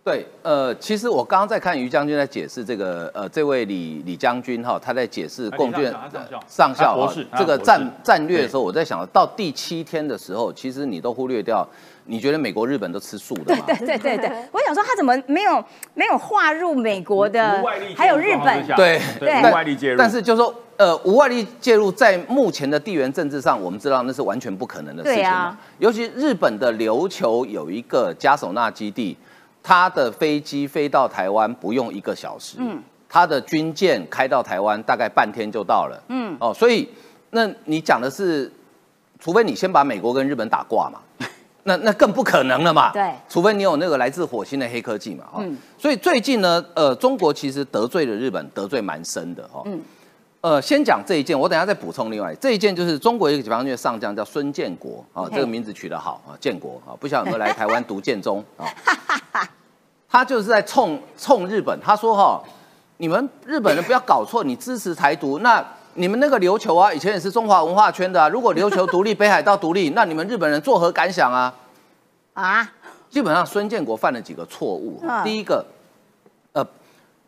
[0.02, 6.40] 对，呃，其实我刚刚在看于将军在解释这个，呃，这位李李将军哈，他在解释共军他上校。
[6.46, 11.68] 上校哈他博士这个战战略的时候，我在想到第七天的时候，其实你都忽略掉，
[12.07, 13.64] 你觉得美国、日本都吃素的吗？
[13.66, 17.62] 对对对对， 我想说他怎么没有没有划入美国的
[17.94, 18.66] 还有日本。
[18.68, 19.98] 对对，对无外力介入。
[19.98, 29.16] 但是就说，呃，无外力介入，在目前的地缘政治上，我们知道那是完全不可能的事情尤其日本的琉球有一个加手纳基地，
[29.62, 36.88] 它的飞机飞到台湾不用一个小时，嗯，它的军舰开到台湾大概半天就到了，嗯，哦，所以
[37.30, 38.52] 那你讲的是，
[39.18, 41.00] 除非你先把美国跟日本打挂嘛。
[41.68, 43.10] 那那更不可能了嘛，对。
[43.28, 49.80] 除非你有那个来自火星的黑科技嘛，哈、嗯所以最近呢，呃，中国其实得罪了日本，得罪蛮深的，哈、嗯
[50.47, 58.64] 呃，先讲这一件，我等下再补充另外这一件，就是中国一个解放军的上将叫孙建国啊，这个名字取得好啊，建国啊，不晓得有没有来台湾读建中啊？
[60.09, 62.40] 他就是在冲冲日本，他说哈，
[62.99, 65.61] 你们日本人不要搞错，你支持台独，那
[65.94, 71.53] 你们那个琉球啊，以前也是中华文化圈的啊，如果琉球独立，北海道独立，那你们日本人作何感想啊？
[72.34, 72.72] 啊，
[73.11, 75.01] 基本上孙建国犯了几个错误。
[75.03, 75.64] 嗯第一个，呃，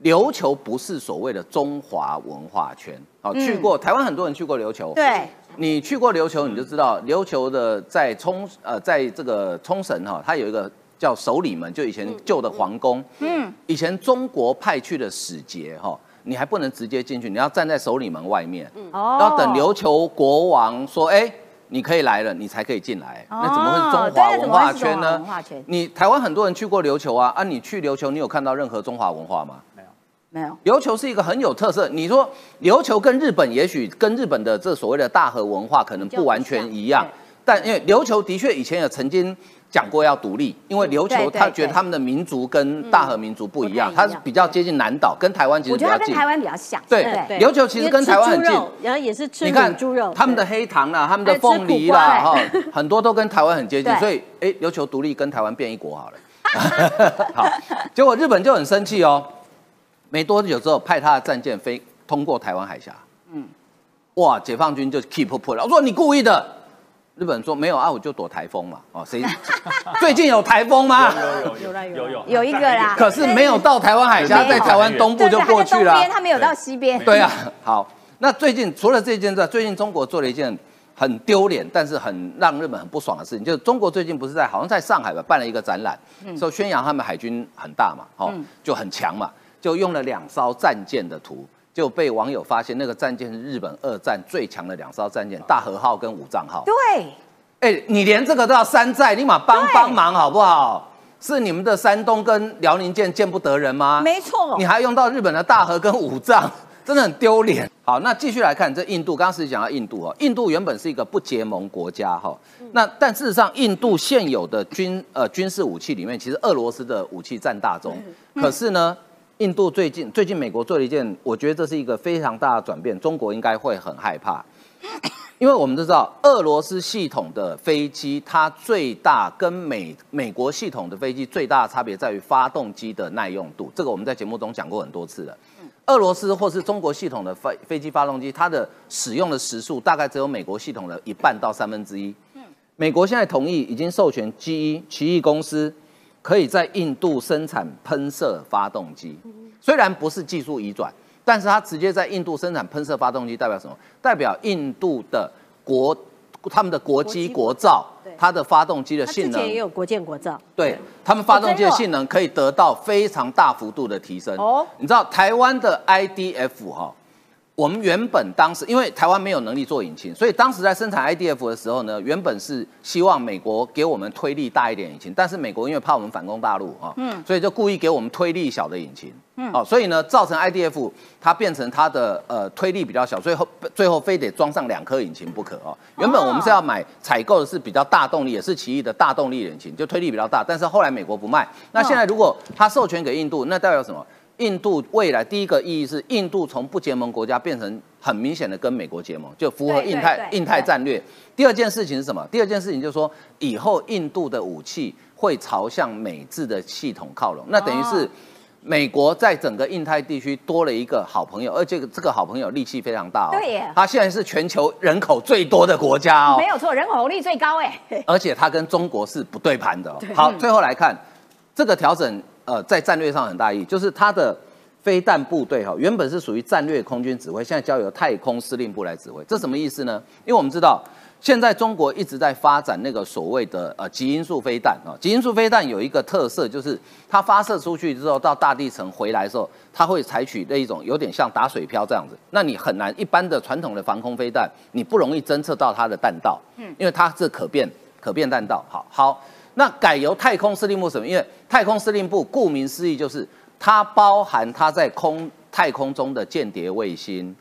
[0.02, 2.94] 琉球不是所谓的中华文化圈。
[3.20, 4.92] 好、嗯去过台湾很多人去过琉球。
[4.94, 13.02] 对，你去过琉球，你就知道琉球的在冲呃，在这个冲绳哈、它有一个叫首里门，就以前旧的皇宫。
[13.18, 21.30] 嗯，以前中国派去的使节哈、你还不能直接进去，你要站在首里门外面，哦要等琉球国王说，哎、
[21.68, 23.26] 你可以来了，你才可以进来。
[23.30, 25.62] 哦那怎么会是中华文化圈呢文化圈？
[25.66, 29.56] 你台湾很多人去过琉球啊，啊，你去琉球，你有看到任何中华文化吗？
[30.30, 31.88] 没有，琉球是一个很有特色。
[31.88, 32.28] 你说
[32.60, 37.06] 琉球跟日本，也许跟日本的这所谓的大和文化可能不完全一样
[37.46, 39.34] 但因为琉球的确以前也曾经
[39.70, 45.96] 讲过要独立，因为琉球他觉得他们的民族跟大和民族不一样，不太一样它是比较接近南岛，跟台湾其实比较近。
[45.96, 46.82] 我觉得他跟台湾比较像。
[46.86, 48.52] 对对，琉球其实跟台湾很近
[48.82, 52.38] 然后也是吃你看猪肉，他们的黑糖啦，他们的凤梨啦，哈，
[52.70, 56.18] 很多都跟台湾很接近，所以哎，琉球独立跟台湾变一国好了。
[57.34, 57.46] 好，
[57.94, 59.22] 结果日本就很生气哦，
[60.10, 62.94] 没多久之后派他的战舰飞通过台湾海峡，
[63.32, 63.46] 嗯，
[64.14, 66.54] 哇，解放军就 keep 破了，我说你故意的。
[67.16, 68.80] 日本人说没有啊，我就躲台风嘛。
[68.92, 69.20] 哦，谁？
[69.98, 71.12] 最近有台风吗？
[71.44, 72.44] 有有有有有有。
[72.44, 72.94] 一个啦。
[72.96, 75.92] 可是没有到台湾海峡，在台湾东部就过去了。
[75.92, 75.94] 他在东。
[75.94, 76.96] 边，他没有到西边。
[77.04, 77.28] 对啊，
[77.64, 77.88] 好，
[78.18, 80.56] 那最近除了这件之外，最近中国做了一件
[80.94, 85.98] 很丢脸，但是很让日本很不爽的事情，就是中国最近不是在好像在上海吧办了一个展览，
[86.38, 88.32] 说宣扬他们海军很大嘛，哦，
[88.62, 89.28] 就很强嘛，
[89.60, 91.46] 就用了两艘战舰的图。
[91.74, 96.64] 就被网友发现，那个战舰是日本二战最强的两艘战舰，大和号跟武藏号。
[96.66, 97.06] 对，
[97.60, 100.90] 哎、你连这个都要山寨，立马帮对帮忙好不好？
[101.20, 104.00] 是你们的山东跟辽宁舰见不得人吗？
[104.02, 104.64] 没错你。
[104.66, 106.50] 还用到日本的大和跟武藏，
[106.84, 107.70] 真的很丢脸。
[107.84, 112.36] 好，那继续来看这印度，刚刚是讲到印度哦，印度原本是一个不结盟国家哈，
[112.72, 117.96] 那但事实上，印度现有的军呃军事武器里面，其实俄罗斯的武器占大宗，
[118.34, 118.96] 可是呢。
[119.38, 124.44] 印度最近最近美国做了一件，我觉得这是一个非常大的转变，中国应该会很害怕。
[125.38, 133.70] 因为我们都知道，俄罗斯系统的飞机，它最大跟美美国系统的飞机最大的差别在于发动机的耐用度。
[133.76, 135.38] 这个我们在节目中讲过很多次了。
[135.86, 142.12] 俄罗斯或是中国系统的飞飞机发动机，它的使用的时速大概只有美国系统的一半到三分之一。
[142.74, 145.72] 美国现在同意已经授权 GE 奇异公司
[146.28, 149.18] 可以在印度生产喷射发动机，
[149.62, 150.92] 虽然不是技术移转。
[151.24, 153.74] 但是它直接在印度生产喷射发动机，代表什么？
[154.02, 155.30] 代表印度的
[155.64, 155.96] 国
[156.50, 157.86] 他们的国机国造，
[158.18, 164.36] 它的发动机的性能也有国建国造，对他们发动机的性能可以得到非常大幅度的提升。
[164.36, 166.92] 哦你知道台湾的 IDF 哈、
[167.58, 180.88] 我们原本当时因为台湾没有能力做引擎，所以当时在生产 IDF 的时候呢，原本是希望美国给我们推力大一点引擎，但是美国因为怕我们反攻大陆啊，嗯，所以就故意给我们推力小的引擎，嗯，哦，所以呢，造成 IDF
[181.20, 183.44] 它变成它的呃推力比较小，最后
[183.74, 185.76] 最后非得装上两颗引擎不可哦。
[185.96, 194.06] 原本我们是要买采购的是比较大动力，也是奇异的大动力引擎，就推力比较大，但是后来美国不卖，那现在如果它授权给印度，那代表什么？
[194.38, 201.00] 印度未来第一个意义是，印度从不结盟国家变成很明显的跟美国结盟，就符合印太印太战略。
[201.36, 202.26] 第二件事情是什么？
[202.30, 208.08] 第二件事情就是说，以后印度的武器会朝向美制的系统靠拢，那等于是哦
[208.60, 213.30] 美国在整个印太地区多了一个好朋友，而且这个好朋友力气非常大哦。
[213.30, 216.46] 对耶他现在是全球人口最多的国家哦没。
[216.48, 217.80] 有错，人口红利最高哎。
[218.04, 219.98] 而且他跟中国是不对盘的、哦。
[220.12, 220.94] 好，最后来看
[221.54, 224.34] 这个调整，呃，在战略上很大意义，就是它的
[224.82, 230.02] 飞弹部队哈、原本是属于战略空军指挥，现在交由太空司令部来指挥，这什么意思呢？
[230.24, 230.82] 因为我们知道。
[231.20, 236.78] 现在中国一直在发展那个所谓的呃极音速飞弹啊，极音速飞弹有一个特色，就是
[237.08, 247.68] 它发射出去之后到大地层回来的时候，它会采取那一种有点像打水漂这样子，那你很难一般的传统的防空飞弹，你不容易侦测到它的弹道，嗯，因为它是可变
[248.00, 248.64] 可变弹道。
[248.68, 249.20] 好好，
[249.58, 251.04] 那改由太空司令部什么？
[251.04, 253.26] 因为太空司令部顾名思义就是
[253.58, 257.34] 它包含它在空太空中的间谍卫星。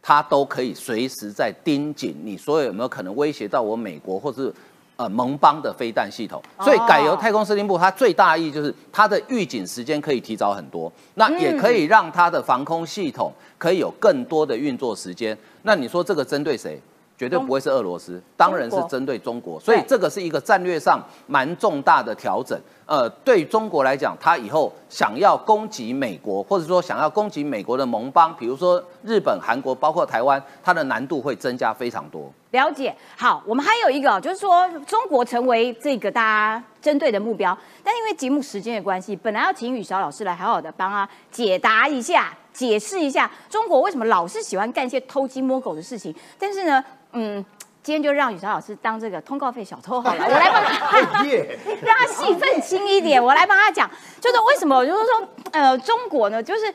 [0.00, 4.50] 它都可以随时在盯紧你所有有没有可能威胁到我美国或是
[4.96, 15.36] 呃盟邦的飞弹系统，所以改由太空司令部，它最大意义就是它的预警时间可以提早很多，那也可以让它的防空系统可以有更多的运作时间。
[15.62, 16.80] 那你说这个针对谁？
[17.18, 22.58] 绝对不会是俄罗斯，当然是针对中国，所以这个是一个战略上蛮重大的调整。
[22.86, 32.32] 呃，对中国来讲，他以后想要攻击美国，或者说想要攻击美国的盟邦，比如说日本、韩国，包括台湾，它的难度会增加非常多。
[32.52, 47.44] 了解，好，我们还有一个，就是说中国成为这个大家针对的目标，但因为节目时间的关系，本来要请雨韶老师来好好的帮他解答一下、解释一下中国为什么老是喜欢干一些偷鸡摸狗的事情，但是呢，嗯。
[47.80, 51.22] 今天就让雨韶老师当这个通告费小偷好了，我来帮他，
[51.80, 53.90] 让他戏份轻一点，我来帮他讲，
[54.20, 56.74] 就是为什么，就是说，呃，中国呢，就是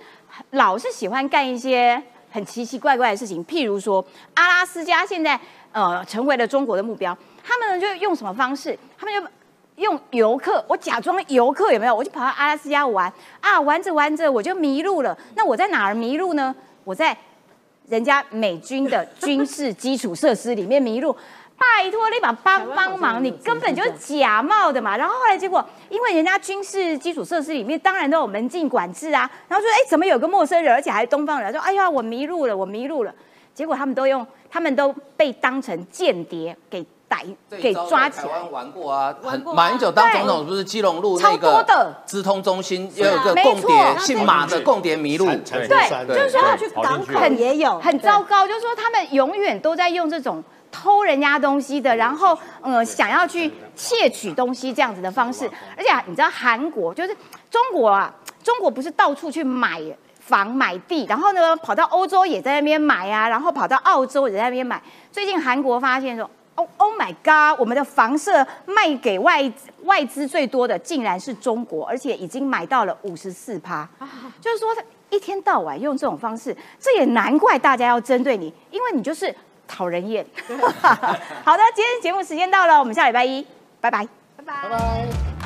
[0.52, 4.04] 老是喜欢干一些很奇奇怪怪的事情，譬如说
[4.34, 5.40] 阿拉斯加现在
[5.72, 8.76] 呃成为了中国的目标，他们呢就用什么方式？
[8.98, 9.30] 他们就
[9.76, 11.94] 用游客，我假装游客有没有？
[11.94, 15.16] 我就跑到阿拉斯加玩啊，玩着玩着我就迷路了。
[15.36, 16.56] 那我在哪儿迷路呢？
[16.86, 17.16] 我在
[17.88, 21.16] 人家美军的军事基础设施里面迷路。
[21.56, 24.98] 拜托你把帮帮忙，你根本就是假冒的嘛。
[24.98, 33.14] 然后后来结果，因为人家军事基础设施里面当然都有门禁管制啊，然后说哎怎么有个陌生人，而且还是东方人，说哎呀我迷路了，我迷路了。
[33.54, 36.84] 结果他们都用，他们都被当成间谍给
[37.14, 37.26] 逮
[37.62, 38.24] 给抓起来。
[38.24, 41.74] 台湾玩过啊，很玩过啊马英九当总统不是基隆路那超多的。
[41.74, 47.14] 个资通中心也有一个共谍，姓马的共谍迷路，产对山就是说要去港口。
[47.34, 55.50] 也有，很糟糕，就是说他们永远都在用这种偷人家东西的，然后呃想要去窃取东西这样子的方式。
[55.78, 57.16] 而且啊你知道韩国就是
[57.50, 59.82] 中国啊，中国不是到处去买
[60.20, 64.82] 房买地，然后呢跑到欧洲也在那边买啊，然后跑到澳洲也在那边买。
[65.12, 66.30] 最近韩国发现说。
[66.56, 67.60] Oh Oh my God！
[67.60, 69.52] 我们的房舍卖给外
[69.84, 73.88] 外资最多的竟然是中国，而且已经买到了五十四趴。
[74.40, 74.70] 就是说，
[75.10, 79.34] 一天到晚用这种方式，这也难怪大家要针对你，因为你就是
[79.68, 80.26] 讨人厌。
[81.44, 83.46] 好的，今天节目时间到了，我们下礼拜一，
[83.82, 84.08] 拜拜。
[84.38, 84.70] 拜拜拜。
[84.70, 85.43] 拜。